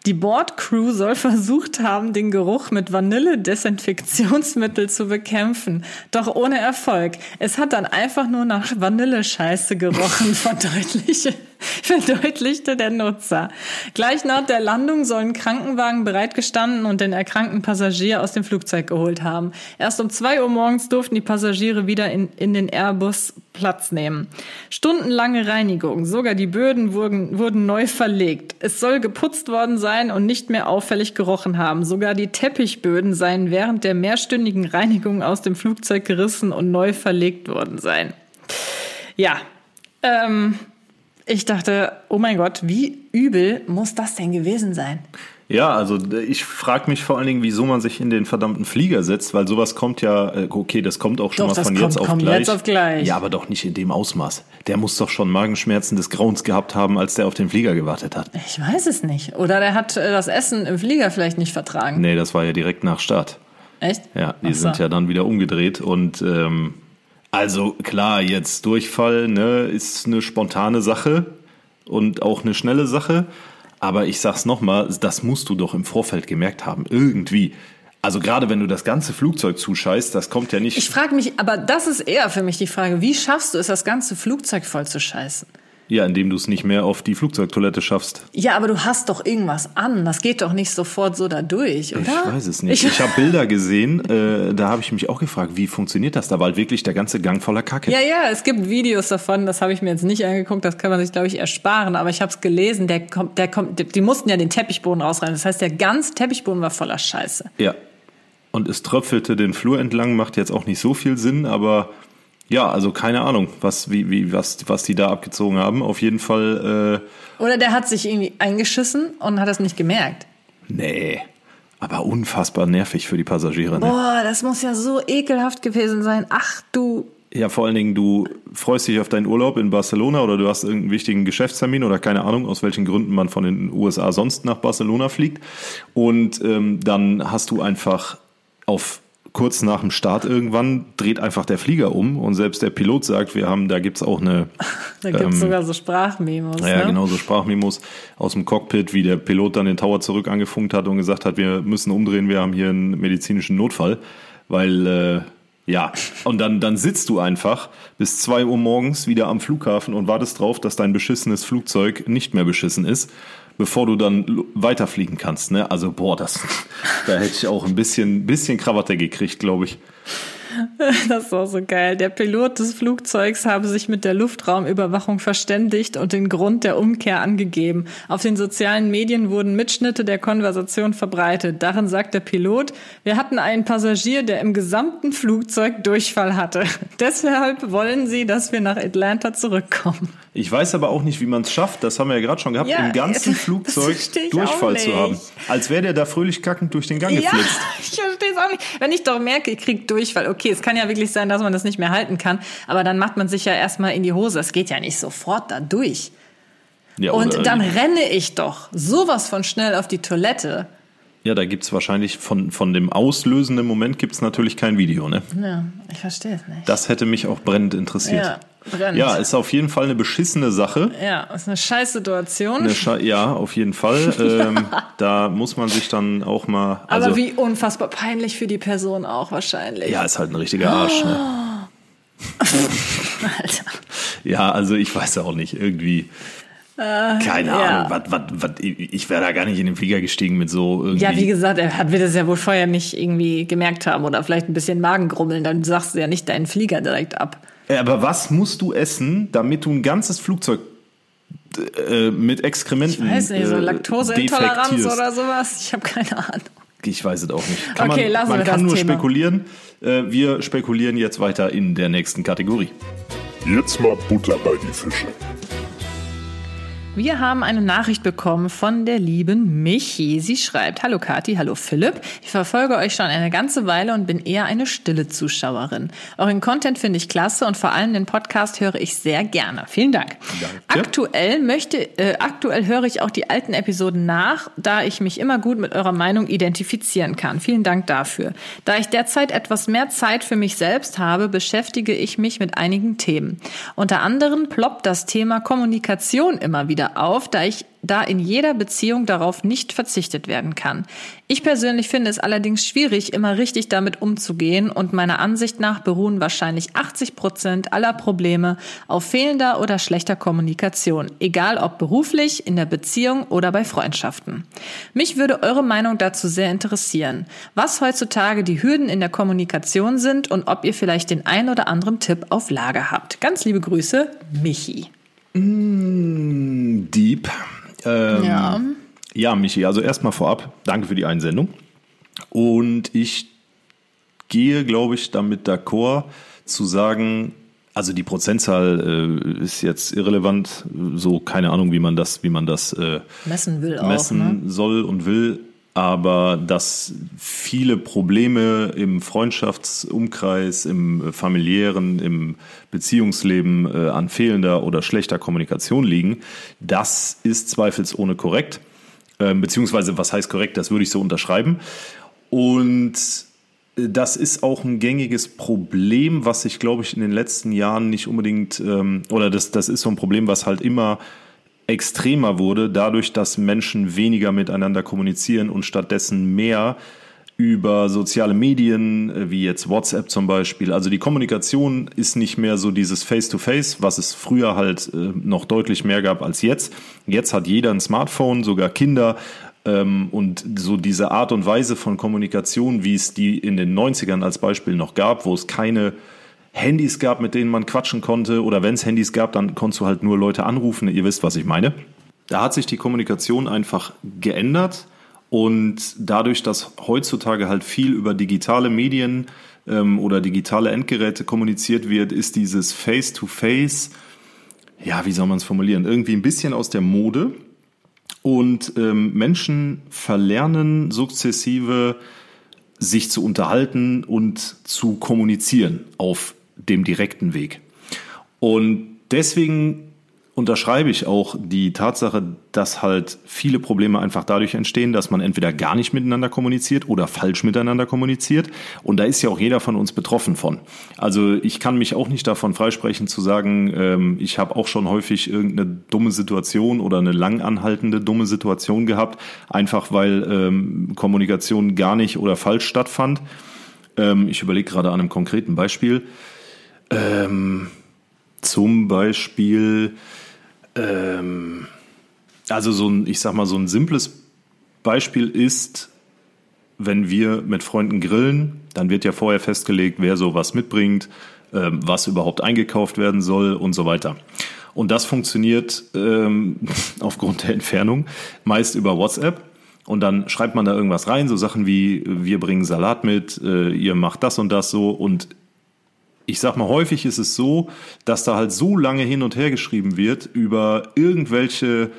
[0.07, 7.19] Die Bordcrew soll versucht haben, den Geruch mit Vanille-Desinfektionsmittel zu bekämpfen, doch ohne Erfolg.
[7.39, 11.35] Es hat dann einfach nur nach Vanillescheiße gerochen, verdeutliche,
[11.83, 13.49] verdeutlichte der Nutzer.
[13.95, 19.23] Gleich nach der Landung sollen Krankenwagen bereitgestanden und den erkrankten Passagier aus dem Flugzeug geholt
[19.23, 19.53] haben.
[19.79, 24.29] Erst um zwei Uhr morgens durften die Passagiere wieder in, in den Airbus Platz nehmen.
[24.71, 28.55] Stundenlange Reinigung, sogar die Böden wurden, wurden neu verlegt.
[28.61, 31.85] Es soll geputzt worden sein und nicht mehr auffällig gerochen haben.
[31.85, 37.49] Sogar die Teppichböden seien während der mehrstündigen Reinigung aus dem Flugzeug gerissen und neu verlegt
[37.49, 38.13] worden sein.
[39.17, 39.39] Ja,
[40.03, 40.59] ähm,
[41.29, 44.99] ich dachte, oh mein Gott, wie übel muss das denn gewesen sein?
[45.51, 49.03] Ja, also ich frage mich vor allen Dingen, wieso man sich in den verdammten Flieger
[49.03, 51.81] setzt, weil sowas kommt ja, äh, okay, das kommt auch schon Doch, mal von kommt-
[51.81, 52.39] jetzt auf kommt gleich.
[52.41, 53.07] jetzt auf gleich.
[53.07, 54.45] Ja, aber doch nicht in dem Ausmaß.
[54.67, 58.15] Der muss doch schon Magenschmerzen des Grauens gehabt haben, als der auf den Flieger gewartet
[58.15, 58.31] hat.
[58.47, 59.37] Ich weiß es nicht.
[59.37, 62.03] Oder der hat äh, das Essen im Flieger vielleicht nicht vertragen.
[62.03, 63.39] Nee, das war ja direkt nach Start.
[63.81, 64.03] Echt?
[64.15, 64.63] Ja, die so.
[64.65, 66.75] sind ja dann wieder umgedreht und ähm,
[67.31, 71.27] also klar, jetzt Durchfall ne, ist eine spontane Sache
[71.85, 73.27] und auch eine schnelle Sache.
[73.81, 76.85] Aber ich sag's nochmal, das musst du doch im Vorfeld gemerkt haben.
[76.89, 77.55] Irgendwie.
[78.01, 80.79] Also gerade wenn du das ganze Flugzeug zuscheißt, das kommt ja nicht.
[80.79, 83.67] Ich frage mich, aber das ist eher für mich die Frage, wie schaffst du es,
[83.67, 85.49] das ganze Flugzeug voll zu scheißen?
[85.89, 88.23] Ja, indem du es nicht mehr auf die Flugzeugtoilette schaffst.
[88.33, 90.05] Ja, aber du hast doch irgendwas an.
[90.05, 92.03] Das geht doch nicht sofort so da durch, oder?
[92.27, 92.85] Ich weiß es nicht.
[92.85, 96.29] Ich, habe Bilder gesehen, äh, da habe ich mich auch gefragt, wie funktioniert das?
[96.29, 97.91] Da war halt wirklich der ganze Gang voller Kacke.
[97.91, 100.91] Ja, ja, es gibt Videos davon, das habe ich mir jetzt nicht angeguckt, das kann
[100.91, 103.85] man sich, glaube ich, ersparen, aber ich habe es gelesen, der kommt, der kommt, die-
[103.85, 105.35] die mussten ja den Teppichboden rausreißen.
[105.35, 107.47] Das heißt, der ganze Teppichboden war voller Scheiße.
[107.59, 107.75] Ja.
[108.51, 111.91] Und es tröpfelte den Flur entlang, macht jetzt auch nicht so viel Sinn, aber
[112.49, 115.83] ja, also keine Ahnung, was, wie, wie, was, was die da abgezogen haben.
[115.83, 117.03] Auf jeden Fall,
[117.39, 120.27] Oder der hat sich irgendwie eingeschissen und hat das nicht gemerkt.
[120.69, 121.21] äh, nee.
[121.81, 123.75] Aber unfassbar nervig für die Passagiere.
[123.75, 123.81] Ne?
[123.81, 126.27] Boah, das muss ja so ekelhaft gewesen sein.
[126.29, 127.07] Ach du.
[127.33, 130.65] Ja, vor allen Dingen, du freust dich auf deinen Urlaub in Barcelona oder du hast
[130.65, 134.57] irgendeinen wichtigen Geschäftstermin oder keine Ahnung, aus welchen Gründen man von den USA sonst nach
[134.57, 135.45] Barcelona fliegt.
[135.95, 138.17] Und ähm, dann hast du einfach
[138.67, 139.01] auf
[139.39, 143.37] kurz nach dem Start irgendwann dreht einfach der Flieger um und selbst der Pilot sagt,
[143.37, 144.49] wir haben, da gibt's auch eine
[145.01, 146.61] Da gibt's sogar so Sprachmemos.
[146.61, 146.87] Ja, ne?
[146.87, 147.81] genau, so Sprachmemos
[148.17, 151.37] aus dem Cockpit, wie der Pilot dann den Tower zurück angefunkt hat und gesagt hat,
[151.37, 153.99] wir müssen umdrehen, wir haben hier einen medizinischen Notfall.
[154.49, 155.21] Weil, äh,
[155.71, 155.93] ja,
[156.25, 160.41] und dann, dann sitzt du einfach bis zwei Uhr morgens wieder am Flughafen und wartest
[160.41, 163.13] drauf, dass dein beschissenes Flugzeug nicht mehr beschissen ist,
[163.59, 165.51] bevor du dann weiterfliegen kannst.
[165.51, 165.71] Ne?
[165.71, 166.41] Also, boah, das,
[167.07, 169.79] da hätte ich auch ein bisschen, bisschen Krawatte gekriegt, glaube ich.
[171.09, 171.97] Das ist auch so geil.
[171.97, 177.21] Der Pilot des Flugzeugs habe sich mit der Luftraumüberwachung verständigt und den Grund der Umkehr
[177.21, 177.87] angegeben.
[178.09, 181.63] Auf den sozialen Medien wurden Mitschnitte der Konversation verbreitet.
[181.63, 182.73] Darin sagt der Pilot,
[183.05, 186.65] wir hatten einen Passagier, der im gesamten Flugzeug Durchfall hatte.
[187.01, 190.09] Deshalb wollen sie, dass wir nach Atlanta zurückkommen.
[190.35, 192.53] Ich weiß aber auch nicht, wie man es schafft, das haben wir ja gerade schon
[192.53, 193.97] gehabt, Ja, im ganzen Flugzeug
[194.31, 195.19] Durchfall zu haben.
[195.49, 197.59] Als wäre der da fröhlich kackend durch den Gang Ja, geflitzt.
[197.81, 198.63] ich verstehe es auch nicht.
[198.79, 201.53] Wenn ich doch merke, ich krieg Durchfall, okay, es kann ja wirklich sein, dass man
[201.53, 204.41] das nicht mehr halten kann, aber dann macht man sich ja erstmal in die Hose.
[204.41, 206.13] Es geht ja nicht sofort da durch.
[206.99, 210.67] Ja, Und dann renne ich doch sowas von schnell auf die Toilette.
[211.25, 215.23] Ja, da gibt's wahrscheinlich von, von dem auslösenden Moment gibt's natürlich kein Video, ne?
[215.41, 216.69] Ja, ich verstehe es nicht.
[216.69, 218.25] Das hätte mich auch brennend interessiert.
[218.25, 218.97] Ja, brennt.
[218.99, 220.91] Ja, ist auf jeden Fall eine beschissene Sache.
[221.03, 222.69] Ja, ist eine scheiß Situation.
[222.71, 224.13] Sche ja, auf jeden Fall.
[224.21, 224.67] ähm,
[224.99, 226.81] da muss man sich dann auch mal.
[226.87, 229.91] aber Also, wie unfassbar peinlich für die Person auch wahrscheinlich.
[229.91, 231.05] ja, ist halt ein richtiger Arsch.
[231.05, 231.17] Ne?
[233.43, 233.65] Alter.
[234.25, 236.09] Ja, also ich weiß auch nicht, irgendwie.
[236.77, 237.81] Keine Äh, ja.
[237.87, 240.85] Ahnung, was, was, was, ich wäre da gar nicht in den Flieger gestiegen mit so
[240.85, 241.05] irgendwie.
[241.05, 244.23] Ja, wie gesagt, er hat- wird das ja wohl vorher nicht irgendwie gemerkt haben oder
[244.23, 247.37] vielleicht ein bisschen Magengrummeln, dann sagst du ja nicht deinen Flieger direkt ab.
[247.69, 250.61] Äh, Aber was musst du essen, damit du ein ganzes Flugzeug
[251.89, 255.63] äh, mit Exkrementen Ich weiß nicht, so äh, Laktoseintoleranz oder sowas.
[255.63, 256.47] Ich habe keine Ahnung.
[256.85, 257.75] Ich weiß es auch nicht.
[257.75, 258.93] Kann Okay, man, lassen man wir kann das nur Thema.
[258.93, 259.45] spekulieren.
[259.81, 262.71] Äh, wir spekulieren jetzt weiter in der nächsten Kategorie.
[263.47, 265.07] Jetzt mal Butter bei die Fische.
[266.99, 270.19] Wir haben eine Nachricht bekommen von der lieben Michi.
[270.19, 272.01] Sie schreibt, Hallo Kati, hallo Philipp.
[272.23, 275.91] Ich verfolge euch schon eine ganze Weile und bin eher eine stille Zuschauerin.
[276.17, 279.63] Euren Content finde ich klasse und vor allem den Podcast höre ich sehr gerne.
[279.69, 280.17] Vielen Dank.
[280.67, 285.39] Aktuell möchte, äh, aktuell höre ich auch die alten Episoden nach, da ich mich immer
[285.39, 287.39] gut mit eurer Meinung identifizieren kann.
[287.39, 288.33] Vielen Dank dafür.
[288.65, 292.99] Da ich derzeit etwas mehr Zeit für mich selbst habe, beschäftige ich mich mit einigen
[292.99, 293.41] Themen.
[293.77, 299.07] Unter anderem ploppt das Thema Kommunikation immer wieder auf, da ich da in jeder Beziehung
[299.07, 300.87] darauf nicht verzichtet werden kann.
[301.27, 306.21] Ich persönlich finde es allerdings schwierig, immer richtig damit umzugehen und meiner Ansicht nach beruhen
[306.21, 308.57] wahrscheinlich 80 Prozent aller Probleme
[308.89, 314.45] auf fehlender oder schlechter Kommunikation, egal ob beruflich, in der Beziehung oder bei Freundschaften.
[314.93, 320.31] Mich würde eure Meinung dazu sehr interessieren, was heutzutage die Hürden in der Kommunikation sind
[320.31, 323.21] und ob ihr vielleicht den ein oder anderen Tipp auf Lager habt.
[323.21, 324.11] Ganz liebe Grüße,
[324.43, 324.91] Michi.
[325.35, 327.29] Deep.
[327.85, 328.61] Ähm, Ja.
[329.15, 331.49] Ja, Michi, also erstmal vorab, danke für die Einsendung.
[332.31, 333.27] Und ich
[334.29, 336.05] gehe, glaube ich, damit d'accord
[336.45, 337.35] zu sagen,
[337.75, 340.65] also die Prozentzahl äh, ist jetzt irrelevant,
[340.95, 344.51] so keine Ahnung, wie man das, wie man das äh, Messen will auch, messen ne?
[344.51, 345.41] soll und will,
[345.79, 352.35] aber dass viele Probleme im Freundschaftsumkreis, im familiären, im
[352.73, 356.19] Beziehungsleben äh, an fehlender oder schlechter Kommunikation liegen,
[356.59, 358.61] das ist zweifelsohne korrekt.
[359.21, 361.61] Ähm, beziehungsweise, was heißt korrekt, das würde ich so unterschreiben.
[362.29, 362.95] Und
[363.77, 367.89] äh, das ist auch ein gängiges Problem, was sich, glaube ich, in den letzten Jahren
[367.89, 370.99] nicht unbedingt, ähm, oder das, das ist so ein Problem, was halt immer
[371.69, 376.77] extremer wurde, dadurch, dass Menschen weniger miteinander kommunizieren und stattdessen mehr
[377.37, 380.73] über soziale Medien, äh, wie jetzt WhatsApp zum Beispiel.
[380.73, 385.45] Also die Kommunikation ist nicht mehr so dieses Face-to-Face, was es früher halt äh, noch
[385.45, 386.75] deutlich mehr gab als jetzt.
[387.07, 389.17] Jetzt hat jeder ein Smartphone, sogar Kinder.
[389.65, 394.25] Ähm, und so diese Art und Weise von Kommunikation, wie es die in den 90ern
[394.25, 395.93] als Beispiel noch gab, wo es keine
[396.53, 399.87] Handys gab, mit denen man quatschen konnte, oder wenn es Handys gab, dann konntest du
[399.87, 400.89] halt nur Leute anrufen.
[400.89, 401.73] Ihr wisst, was ich meine.
[402.27, 404.87] Da hat sich die Kommunikation einfach geändert
[405.31, 409.27] und dadurch, dass heutzutage halt viel über digitale Medien
[409.67, 413.91] ähm, oder digitale Endgeräte kommuniziert wird, ist dieses Face-to-Face,
[414.83, 417.33] ja, wie soll man es formulieren, irgendwie ein bisschen aus der Mode.
[418.23, 421.97] Und ähm, Menschen verlernen sukzessive,
[422.79, 427.61] sich zu unterhalten und zu kommunizieren auf dem direkten Weg.
[428.41, 429.89] Und deswegen
[430.39, 435.53] unterschreibe ich auch die Tatsache, dass halt viele Probleme einfach dadurch entstehen, dass man entweder
[435.53, 438.49] gar nicht miteinander kommuniziert oder falsch miteinander kommuniziert.
[438.85, 440.61] Und da ist ja auch jeder von uns betroffen von.
[440.97, 444.89] Also ich kann mich auch nicht davon freisprechen zu sagen, ähm, ich habe auch schon
[444.89, 451.75] häufig irgendeine dumme Situation oder eine lang anhaltende dumme Situation gehabt, einfach weil ähm, Kommunikation
[451.75, 453.21] gar nicht oder falsch stattfand.
[453.97, 456.05] Ähm, ich überlege gerade an einem konkreten Beispiel.
[456.91, 457.69] Ähm,
[458.41, 459.95] zum Beispiel,
[462.49, 464.23] also so ein, ich sag mal, so ein simples
[464.85, 465.91] Beispiel ist,
[466.79, 471.09] wenn wir mit Freunden grillen, dann wird ja vorher festgelegt, wer so was mitbringt,
[471.53, 474.17] ähm, was überhaupt eingekauft werden soll und so weiter.
[474.75, 476.61] Und das funktioniert ähm,
[477.01, 478.07] aufgrund der Entfernung
[478.45, 479.43] meist über WhatsApp.
[479.85, 483.71] Und dann schreibt man da irgendwas rein, so Sachen wie, wir bringen Salat mit, äh,
[483.71, 484.91] ihr macht das und das so.
[484.91, 485.29] Und
[486.29, 487.71] ich sag mal, häufig ist es so,
[488.05, 491.91] dass da halt so lange hin und her geschrieben wird über irgendwelche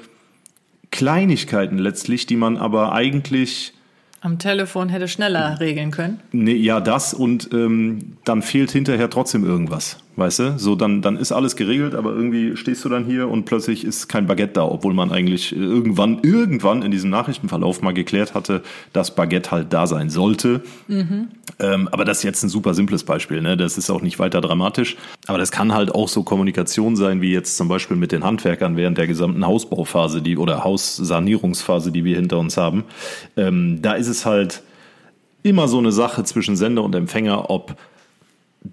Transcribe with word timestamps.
Kleinigkeiten 0.91 1.79
letztlich, 1.79 2.27
die 2.27 2.35
man 2.35 2.57
aber 2.57 2.93
eigentlich 2.93 3.73
am 4.21 4.37
Telefon 4.37 4.89
hätte 4.89 5.07
schneller 5.07 5.59
regeln 5.59 5.91
können. 5.91 6.19
Nee, 6.31 6.55
ja, 6.55 6.81
das 6.81 7.13
und 7.13 7.49
ähm, 7.53 8.17
dann 8.25 8.41
fehlt 8.41 8.69
hinterher 8.69 9.09
trotzdem 9.09 9.45
irgendwas. 9.45 9.97
Weißt 10.15 10.39
du? 10.39 10.59
So, 10.59 10.75
dann, 10.75 11.01
dann 11.01 11.15
ist 11.15 11.31
alles 11.31 11.55
geregelt, 11.55 11.95
aber 11.95 12.11
irgendwie 12.11 12.57
stehst 12.57 12.83
du 12.83 12.89
dann 12.89 13.05
hier 13.05 13.29
und 13.29 13.45
plötzlich 13.45 13.85
ist 13.85 14.09
kein 14.09 14.27
Baguette 14.27 14.53
da, 14.53 14.65
obwohl 14.65 14.93
man 14.93 15.11
eigentlich 15.11 15.55
irgendwann, 15.55 16.19
irgendwann 16.23 16.81
in 16.81 16.91
diesem 16.91 17.09
Nachrichtenverlauf 17.09 17.81
mal 17.81 17.93
geklärt 17.93 18.33
hatte, 18.33 18.61
dass 18.91 19.15
Baguette 19.15 19.51
halt 19.51 19.71
da 19.71 19.87
sein 19.87 20.09
sollte. 20.09 20.61
Mhm. 20.89 21.29
Ähm, 21.59 21.87
aber 21.91 22.03
das 22.03 22.17
ist 22.17 22.23
jetzt 22.23 22.43
ein 22.43 22.49
super 22.49 22.73
simples 22.73 23.03
Beispiel, 23.05 23.41
ne? 23.41 23.55
Das 23.55 23.77
ist 23.77 23.89
auch 23.89 24.01
nicht 24.01 24.19
weiter 24.19 24.41
dramatisch. 24.41 24.97
Aber 25.27 25.37
das 25.37 25.51
kann 25.51 25.73
halt 25.73 25.95
auch 25.95 26.09
so 26.09 26.23
Kommunikation 26.23 26.97
sein, 26.97 27.21
wie 27.21 27.31
jetzt 27.31 27.55
zum 27.55 27.69
Beispiel 27.69 27.95
mit 27.95 28.11
den 28.11 28.23
Handwerkern 28.23 28.75
während 28.75 28.97
der 28.97 29.07
gesamten 29.07 29.45
Hausbauphase, 29.45 30.21
die 30.21 30.37
oder 30.37 30.63
Haussanierungsphase, 30.65 31.91
die 31.91 32.03
wir 32.03 32.17
hinter 32.17 32.39
uns 32.39 32.57
haben. 32.57 32.83
Ähm, 33.37 33.81
da 33.81 33.93
ist 33.93 34.07
es 34.07 34.25
halt 34.25 34.63
immer 35.43 35.67
so 35.67 35.77
eine 35.77 35.91
Sache 35.91 36.23
zwischen 36.23 36.57
Sender 36.57 36.83
und 36.83 36.93
Empfänger, 36.95 37.49
ob 37.49 37.77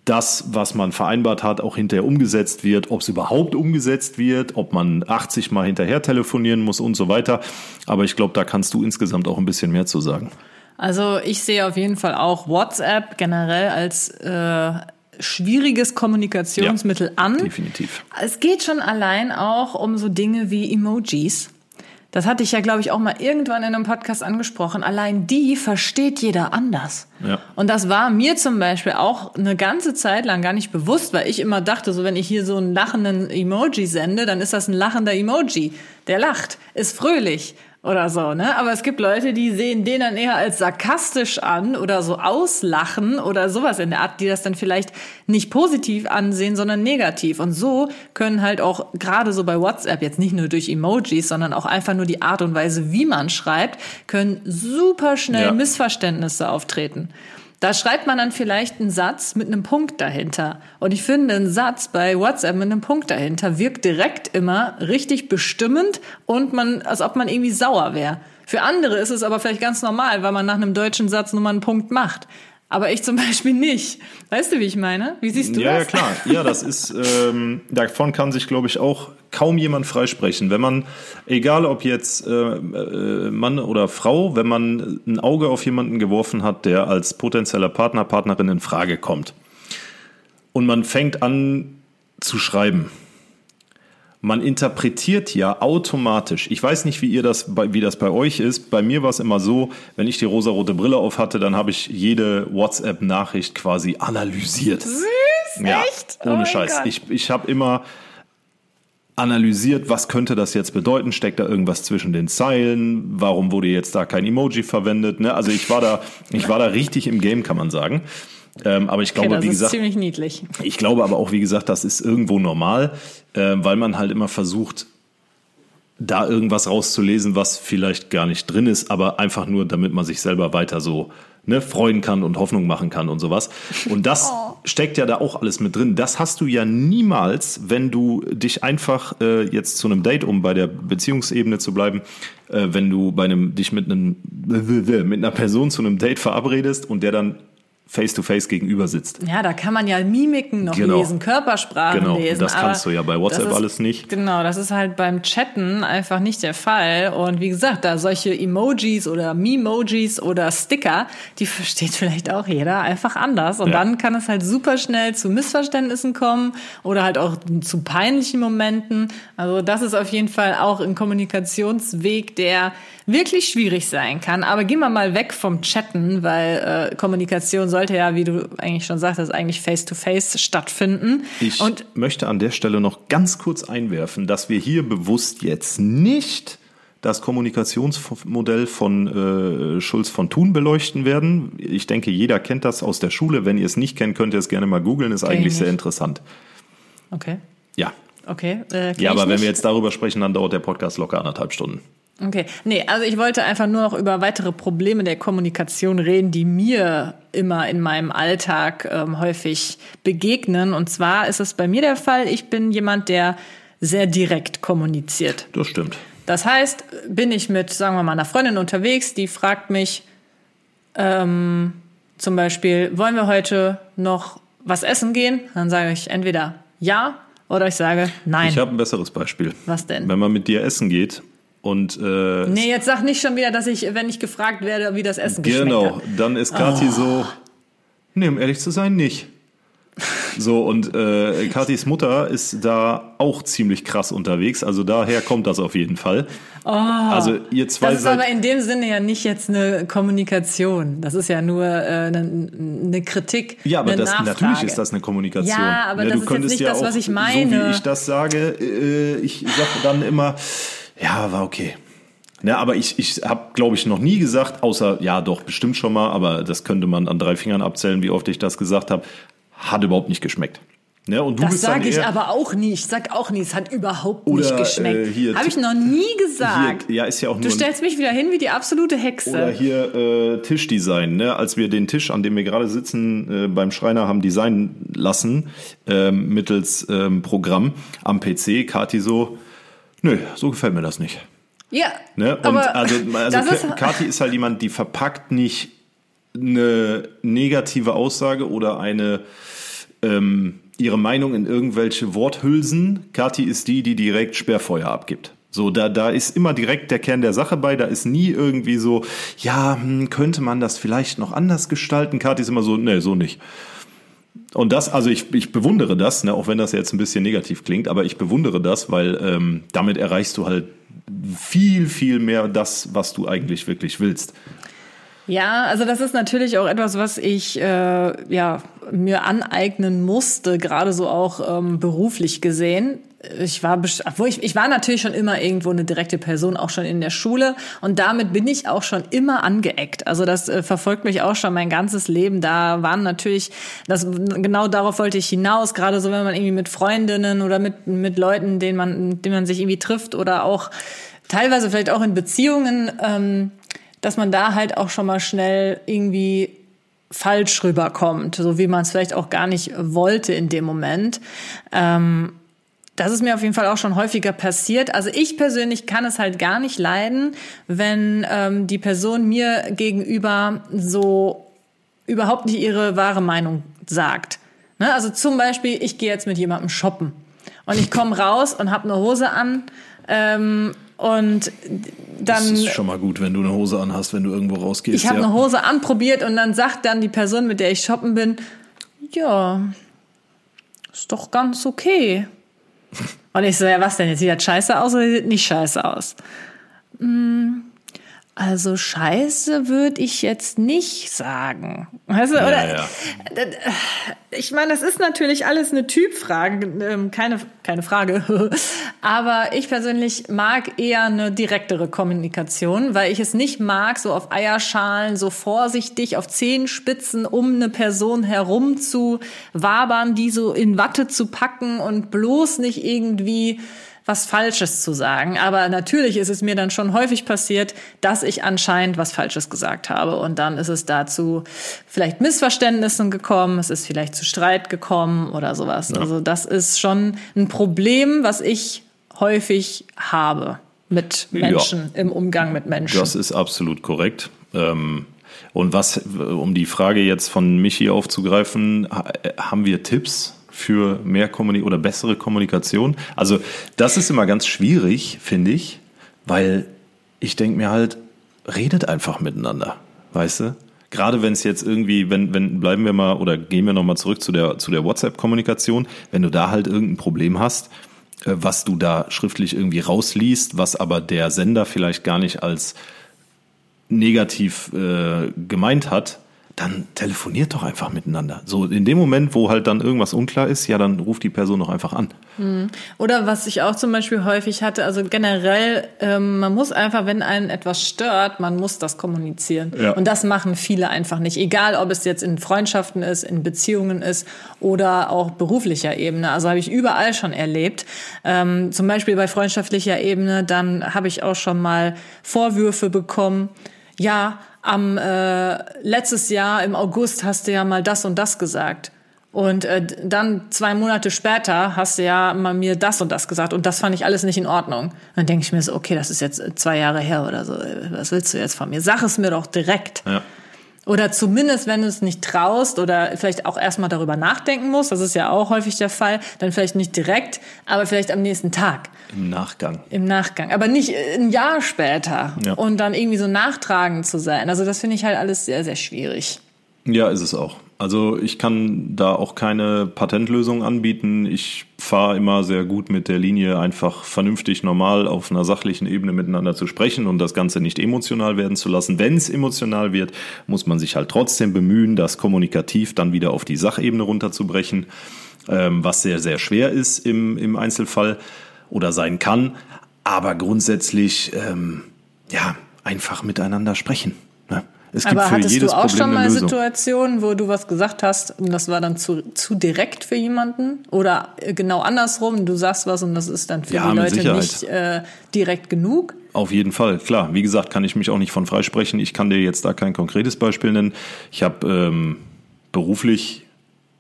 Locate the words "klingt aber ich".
317.63-318.17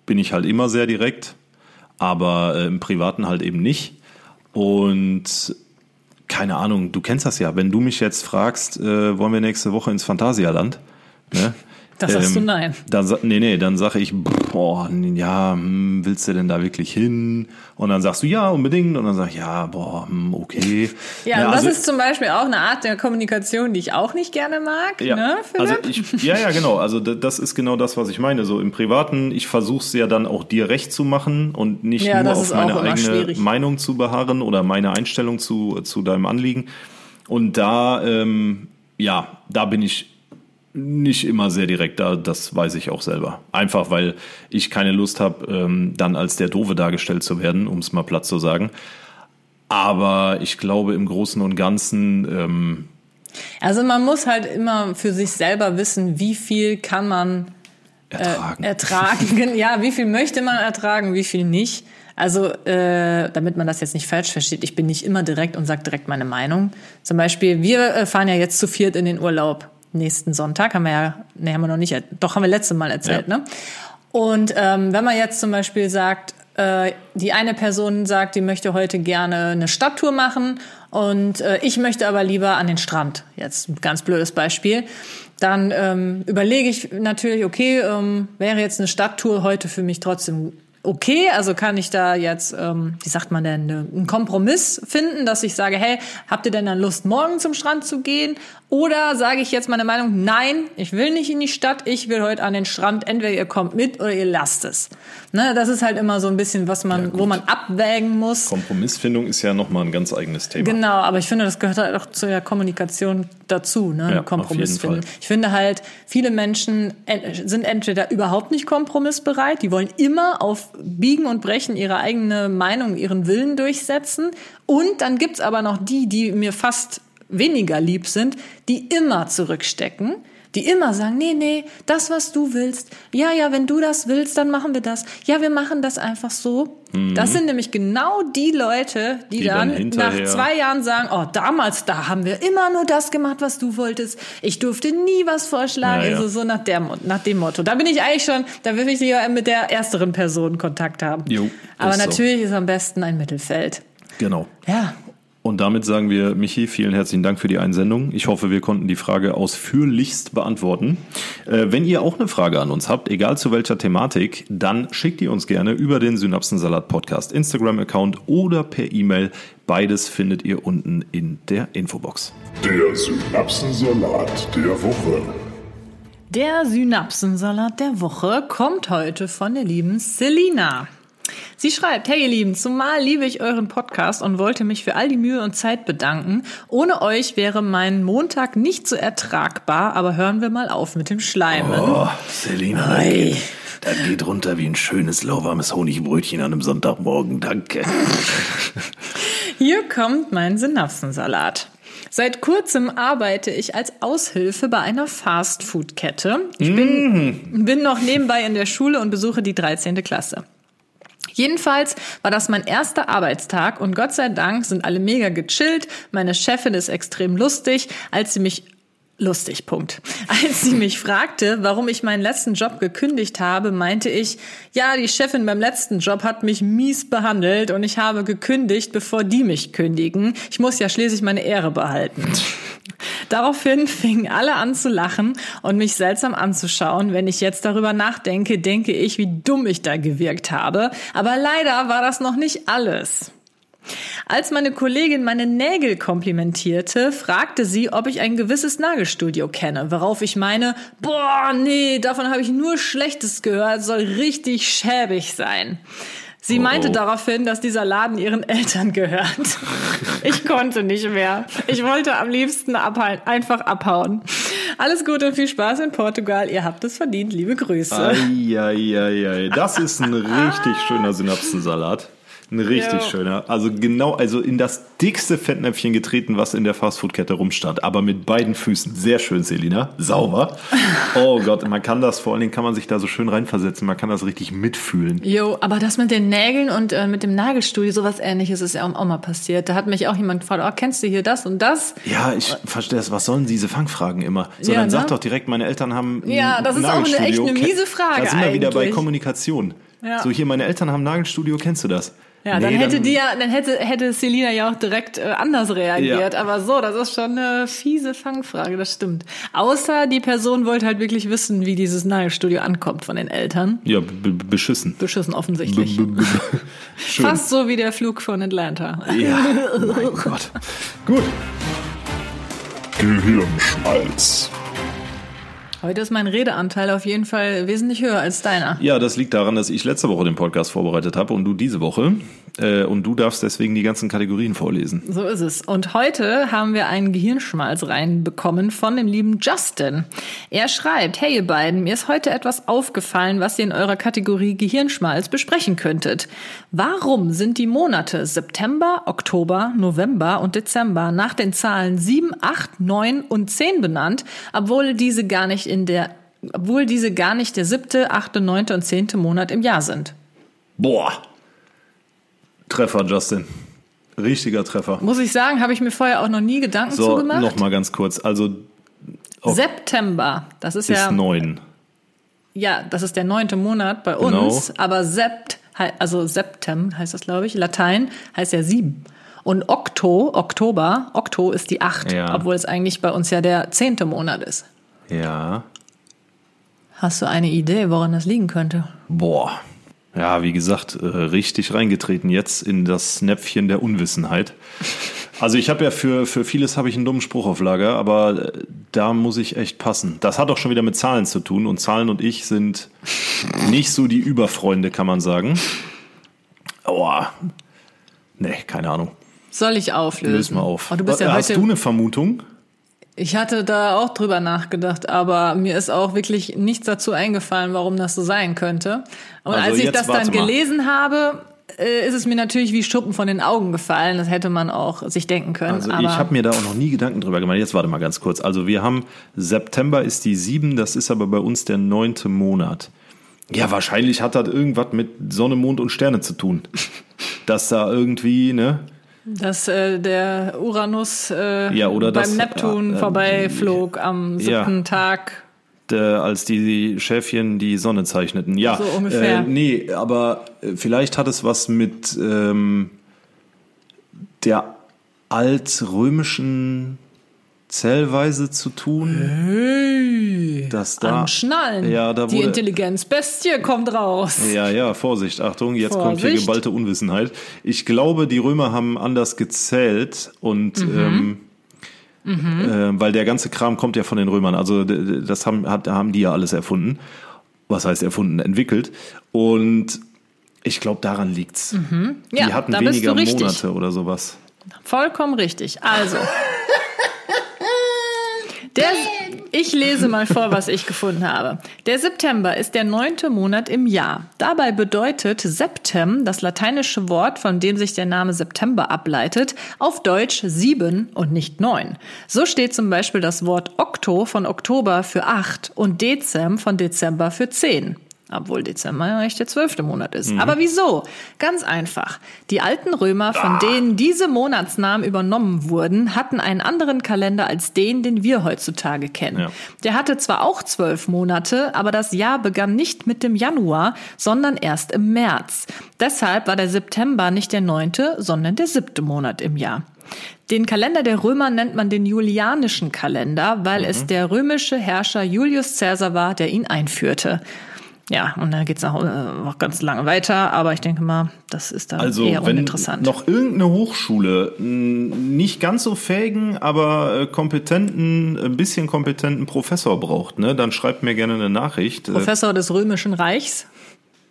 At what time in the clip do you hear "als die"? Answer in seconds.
446.22-446.98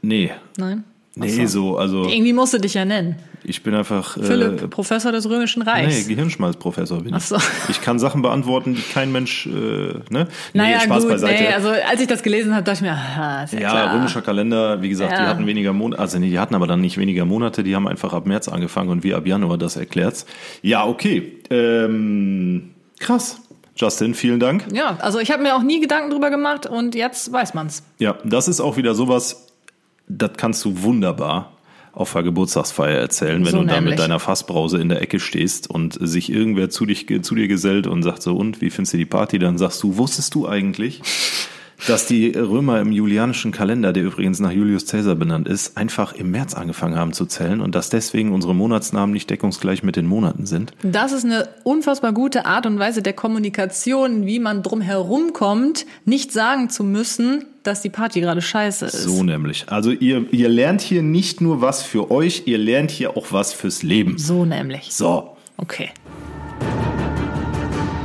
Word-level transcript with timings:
nee. 0.02 0.32
Nein? 0.58 0.86
Nee, 1.18 1.46
so, 1.46 1.78
also 1.78 2.04
Irgendwie 2.10 2.34
musst 2.34 2.54
du 2.54 2.58
dich 2.60 2.74
ja 2.74 2.84
nennen. 2.84 3.16
ich 3.46 3.64
bin 3.64 3.74
einfach 3.74 4.18
äh, 4.18 4.24
Philipp, 4.24 4.70
Professor 4.70 5.14
des 5.14 5.30
Römischen 5.30 5.64
Nee, 5.64 5.70
Reichs. 5.70 6.08
Gehirnschmalzprofessor 6.10 6.98
bin 7.04 7.10
ich. 7.10 7.14
Ach 7.16 7.22
so. 7.22 7.38
Ich 7.70 7.82
kann 7.82 8.00
Sachen 8.00 8.22
beantworten, 8.22 8.76
die 8.76 8.82
kein 8.82 9.14
Mensch, 9.14 9.46
äh, 9.46 9.50
ne? 10.10 10.28
naja, 10.54 10.78
nee, 10.78 10.84
Spaß 10.84 11.04
gut, 11.04 11.12
beiseite. 11.14 11.42
nee, 11.44 11.50
also 11.54 11.70
als 11.70 12.02
ich 12.02 12.08
das 12.08 12.22
gelesen 12.22 12.54
habe, 12.54 12.64
dachte 12.66 12.80
ich 12.80 12.82
mir, 12.82 12.92
aha, 12.92 13.44
ist 13.44 13.54
ja, 13.54 13.60
ja, 13.62 13.70
klar. 13.70 13.96
römischer 13.96 14.22
Kalender, 14.22 14.82
wie 14.82 14.90
gesagt, 14.90 15.14
die 15.14 15.22
Ja. 15.22 15.28
hatten 15.30 15.48
weniger 15.48 15.72
Monate, 15.72 16.02
also 16.02 16.20
nee, 16.20 16.30
die 16.30 16.38
hatten 16.40 16.54
aber 16.54 16.68
dann 16.68 16.82
nicht 16.82 16.98
weniger 16.98 17.24
Monate, 17.24 17.64
die 17.64 17.76
haben 17.76 17.88
einfach 17.88 18.12
ab 18.14 18.26
März 18.26 18.50
angefangen 18.50 18.90
und 18.90 19.04
wir 19.06 19.16
ab 19.16 19.26
Januar, 19.26 19.58
das 19.58 19.78
erklärt's. 19.78 20.26
Ja, 20.64 20.86
okay. 20.86 21.38
Ähm, 21.50 22.72
krass. 23.00 23.40
Justin, 23.78 24.14
vielen 24.16 24.40
Dank. 24.40 24.66
Ja, 24.74 24.98
also 25.02 25.20
ich 25.20 25.32
habe 25.32 25.44
mir 25.44 25.56
auch 25.56 25.64
nie 25.64 25.80
Gedanken 25.82 26.10
drüber 26.10 26.30
gemacht 26.30 26.66
und 26.66 26.96
jetzt 26.96 27.32
weiß 27.32 27.54
man's. 27.54 27.84
Ja, 28.00 28.16
das 28.24 28.48
ist 28.48 28.62
auch 28.62 28.78
wieder 28.78 28.96
sowas, 28.96 29.48
das 30.08 30.32
kannst 30.38 30.64
du 30.66 30.82
wunderbar 30.84 31.52
auf 31.94 32.12
der 32.12 32.24
Geburtstagsfeier 32.24 33.00
erzählen, 33.00 33.46
wenn 33.46 33.52
So 33.54 33.62
du 33.62 33.68
da 33.68 33.76
mit 33.76 33.84
nämlich. 33.84 34.00
deiner 34.00 34.20
Fassbrause 34.20 34.80
in 34.82 34.90
der 34.90 35.02
Ecke 35.02 35.20
stehst 35.20 35.70
und 35.70 35.98
sich 36.00 36.30
irgendwer 36.32 36.70
zu, 36.70 36.86
dich, 36.86 37.08
zu 37.24 37.36
dir 37.36 37.48
gesellt 37.48 37.88
und 37.88 38.04
sagt 38.04 38.22
so, 38.22 38.36
und 38.36 38.60
wie 38.60 38.70
findest 38.70 38.94
du 38.94 38.98
die 38.98 39.06
Party? 39.06 39.40
Dann 39.40 39.58
sagst 39.58 39.82
du, 39.82 39.96
wusstest 39.98 40.36
du 40.36 40.46
eigentlich, 40.46 41.02
dass 41.88 42.06
die 42.06 42.32
Römer 42.32 42.82
im 42.82 42.92
julianischen 42.92 43.52
Kalender, 43.54 43.94
der 43.94 44.04
übrigens 44.04 44.42
nach 44.42 44.52
Julius 44.52 44.88
Caesar 44.88 45.16
benannt 45.16 45.48
ist, 45.48 45.78
einfach 45.78 46.12
im 46.14 46.32
März 46.32 46.54
angefangen 46.54 46.98
haben 46.98 47.14
zu 47.14 47.26
zählen 47.26 47.62
und 47.62 47.76
dass 47.76 47.90
deswegen 47.90 48.34
unsere 48.34 48.54
Monatsnamen 48.54 49.14
nicht 49.14 49.30
deckungsgleich 49.30 49.82
mit 49.84 49.96
den 49.96 50.06
Monaten 50.06 50.46
sind? 50.46 50.74
Das 50.84 51.14
ist 51.14 51.24
eine 51.24 51.48
unfassbar 51.64 52.12
gute 52.12 52.46
Art 52.46 52.66
und 52.66 52.78
Weise 52.78 53.02
der 53.04 53.14
Kommunikation, 53.14 54.26
wie 54.26 54.40
man 54.40 54.64
drum 54.64 54.82
herum 54.82 55.32
kommt, 55.32 55.86
nicht 56.04 56.34
sagen 56.34 56.70
zu 56.70 56.84
müssen, 56.84 57.46
dass 57.68 57.82
die 57.82 57.90
Party 57.90 58.22
gerade 58.22 58.42
scheiße 58.42 58.86
ist. 58.86 59.04
So 59.04 59.24
nämlich. 59.24 59.66
Also 59.68 59.92
ihr, 59.92 60.32
ihr 60.32 60.50
lernt 60.50 60.82
hier 60.82 61.02
nicht 61.02 61.42
nur 61.42 61.62
was 61.62 61.84
für 61.84 62.12
euch, 62.12 62.44
ihr 62.46 62.58
lernt 62.58 62.92
hier 62.92 63.18
auch 63.18 63.32
was 63.32 63.54
fürs 63.54 63.84
Leben. 63.84 64.18
So 64.18 64.46
nämlich. 64.46 64.94
So. 64.94 65.36
Okay. 65.58 65.90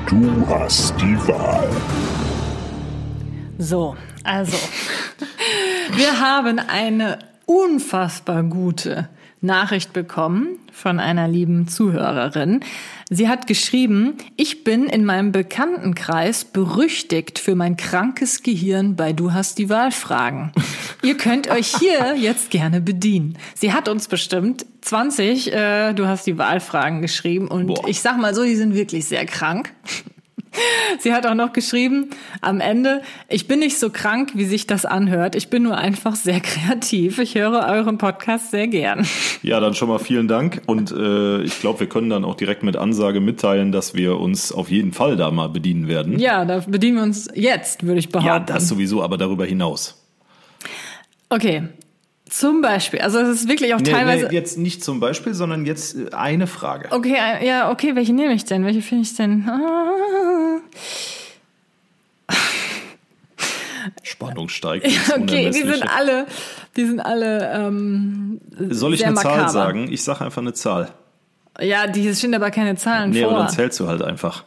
Du 0.09 0.47
hast 0.49 0.95
die 1.01 1.17
Wahl. 1.29 1.69
So, 3.59 3.97
also, 4.25 4.57
wir 5.97 6.21
haben 6.21 6.59
eine 6.59 7.19
unfassbar 7.47 8.43
gute 8.43 9.09
Nachricht 9.41 9.93
bekommen 9.93 10.59
von 10.73 10.99
einer 10.99 11.29
lieben 11.29 11.69
Zuhörerin. 11.69 12.61
Sie 13.13 13.29
hat 13.29 13.49
geschrieben, 13.49 14.19
ich 14.37 14.63
bin 14.63 14.87
in 14.87 15.05
meinem 15.05 15.33
Bekanntenkreis 15.33 16.45
berüchtigt 16.45 17.41
für 17.41 17.57
mein 17.57 17.77
krankes 17.77 18.45
Gehirn 18.45 18.95
bei 18.95 19.13
Du 19.13 19.33
hast 19.33 19.59
die 19.59 19.69
Wahlfragen. 19.69 20.53
Ihr 21.03 21.17
könnt 21.17 21.51
euch 21.51 21.75
hier 21.77 22.15
jetzt 22.17 22.51
gerne 22.51 22.81
bedienen. 22.81 23.37
Sie 23.57 23.73
hat 23.73 23.89
uns 23.89 24.07
bestimmt 24.07 24.65
20 24.83 25.53
äh, 25.53 25.93
Du 25.95 26.07
hast 26.07 26.25
die 26.29 26.39
Wahlfragen 26.39 27.03
geschrieben 27.03 27.49
und 27.49 27.67
Boah. 27.67 27.89
ich 27.89 28.01
sag 28.01 28.17
mal 28.17 28.33
so, 28.33 28.45
die 28.45 28.55
sind 28.55 28.75
wirklich 28.75 29.07
sehr 29.07 29.27
krank. 29.27 29.73
Sie 30.99 31.13
hat 31.13 31.27
auch 31.27 31.35
noch 31.35 31.53
geschrieben 31.53 32.11
am 32.41 32.61
Ende, 32.61 33.03
ich 33.29 33.47
bin 33.47 33.61
nicht 33.61 33.79
so 33.79 33.91
krank, 33.91 34.33
wie 34.35 34.45
sich 34.45 34.67
das 34.67 34.85
anhört. 34.85 35.37
Ich 35.37 35.49
bin 35.49 35.63
nur 35.63 35.77
einfach 35.77 36.17
sehr 36.17 36.41
kreativ. 36.41 37.19
Ich 37.19 37.35
höre 37.35 37.67
euren 37.69 37.99
Podcast 37.99 38.51
sehr 38.51 38.69
gern. 38.69 39.07
Ja, 39.43 39.61
dann 39.61 39.75
schon 39.75 39.89
mal 39.89 39.99
vielen 39.99 40.29
Dank. 40.29 40.63
Und 40.67 40.93
äh, 40.93 41.43
ich 41.43 41.61
glaube, 41.61 41.81
wir 41.81 41.89
können 41.89 42.11
dann 42.11 42.25
auch 42.25 42.35
direkt 42.35 42.63
mit 42.63 42.77
Ansage 42.77 43.21
mitteilen, 43.21 43.73
dass 43.73 43.95
wir 43.95 44.19
uns 44.19 44.53
auf 44.53 44.71
jeden 44.71 44.93
Fall 44.93 45.17
da 45.17 45.31
mal 45.31 45.49
bedienen 45.49 45.89
werden. 45.89 46.19
Ja, 46.19 46.45
da 46.45 46.63
bedienen 46.67 46.97
wir 46.97 47.03
uns 47.03 47.29
jetzt, 47.35 47.87
würde 47.87 48.01
ich 48.01 48.11
behaupten. 48.11 48.27
Ja, 48.29 48.41
das 48.41 48.69
sowieso, 48.69 49.03
aber 49.03 49.17
darüber 49.17 49.47
hinaus. 49.47 49.97
Okay. 51.29 51.69
Zum 52.31 52.63
Beispiel, 52.63 53.01
also 53.01 53.19
es 53.19 53.41
ist 53.43 53.49
wirklich 53.49 53.75
auch 53.75 53.81
Nee, 53.81 53.91
teilweise. 53.91 54.27
nee, 54.29 54.35
jetzt 54.35 54.57
nicht 54.57 54.85
zum 54.85 55.01
Beispiel, 55.01 55.35
sondern 55.35 55.67
jetzt 55.67 55.97
äh, 55.97 56.11
eine 56.13 56.47
Frage. 56.47 56.89
Okay, 56.93 57.17
äh, 57.19 57.45
ja, 57.47 57.71
okay, 57.73 57.97
welche 57.97 58.13
nehme 58.13 58.33
ich 58.35 58.45
denn? 58.45 58.65
Welche 58.65 58.83
finde 58.83 59.03
ich 59.03 59.15
denn? 59.17 59.49
Ah. 59.49 60.61
Spannung 64.03 64.49
steigt. 64.49 64.87
Okay, 65.13 65.51
die 65.51 65.63
sind 65.63 65.83
alle, 65.91 66.27
die 66.77 66.85
sind 66.87 67.01
alle 67.01 67.53
ähm, 67.53 68.41
Soll 68.71 68.95
ich 68.95 69.01
sehr 69.01 69.09
eine 69.09 69.17
Zahl 69.17 69.33
makaber. 69.33 69.49
sagen? 69.51 69.93
Ich 69.93 70.05
sage 70.05 70.25
einfach 70.25 70.43
eine 70.43 70.53
Zahl. 70.53 70.91
Ja, 71.61 71.87
die 71.89 72.15
stehen 72.15 72.35
aber 72.35 72.51
keine 72.51 72.77
Zahlen 72.77 73.11
Nee, 73.11 73.23
vor. 73.23 73.31
aber 73.31 73.39
dann 73.41 73.49
zählst 73.51 73.81
du 73.81 73.89
halt 73.89 74.03
einfach. 74.03 74.45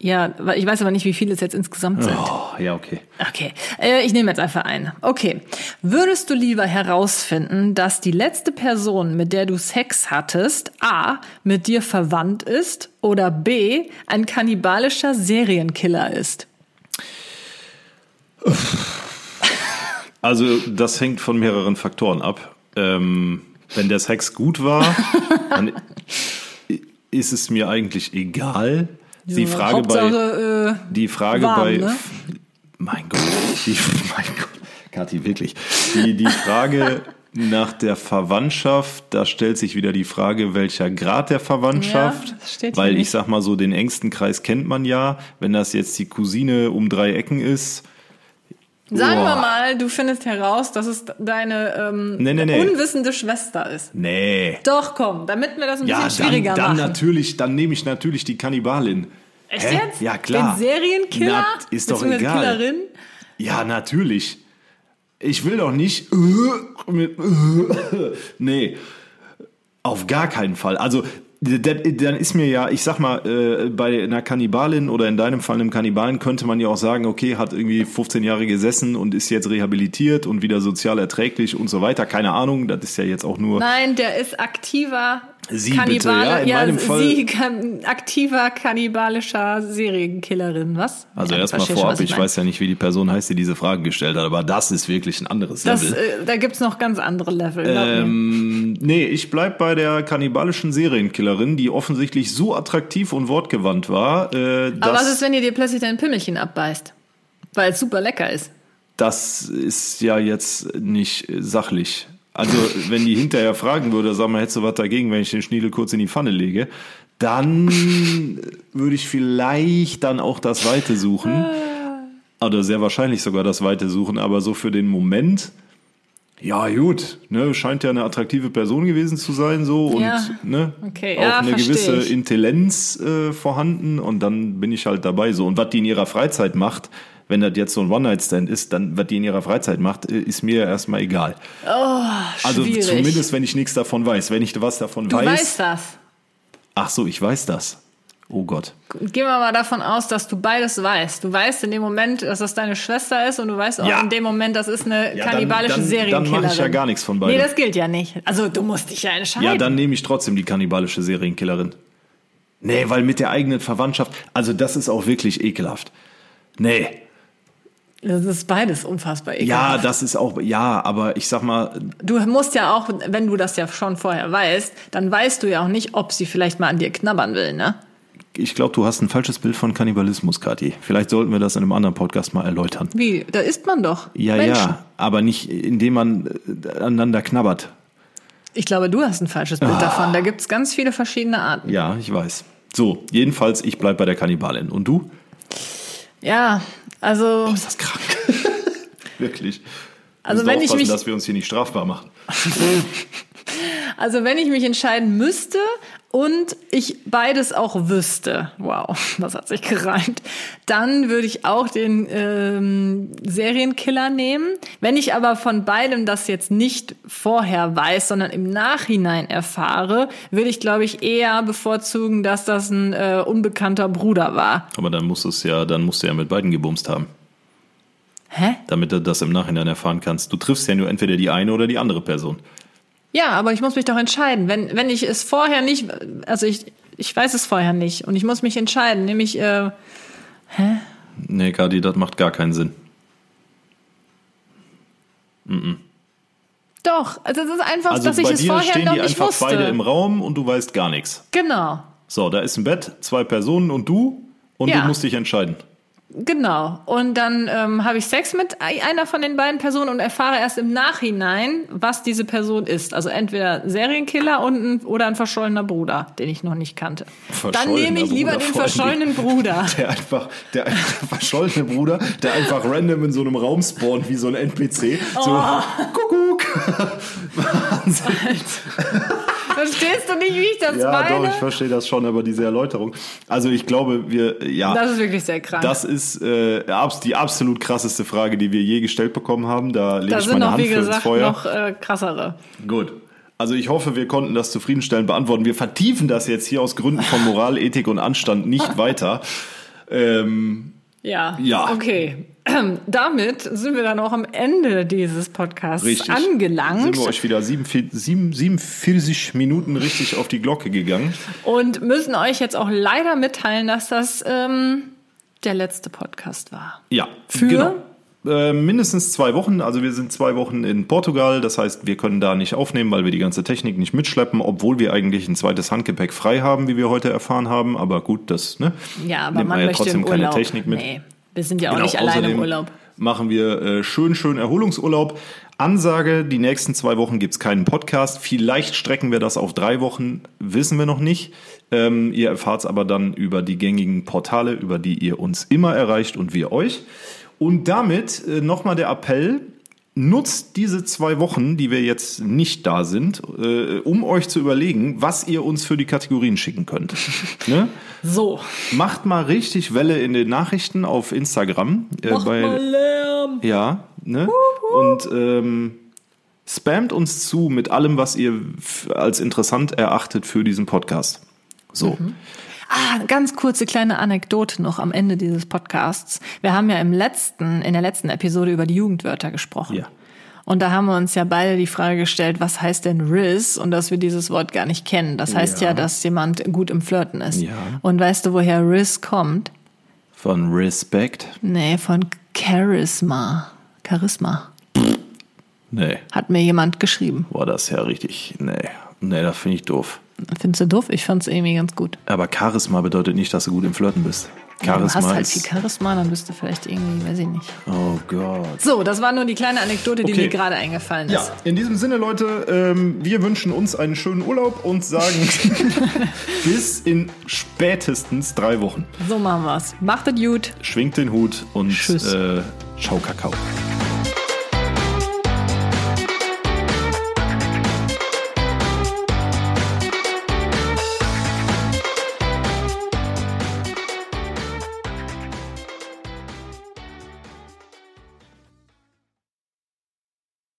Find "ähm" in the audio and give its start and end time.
22.76-23.42, 51.76-52.16, 97.66-98.74, 212.10-213.10, 257.52-257.84, 299.90-300.72, 314.26-314.84, 341.70-342.12, 365.12-365.74, 412.48-412.96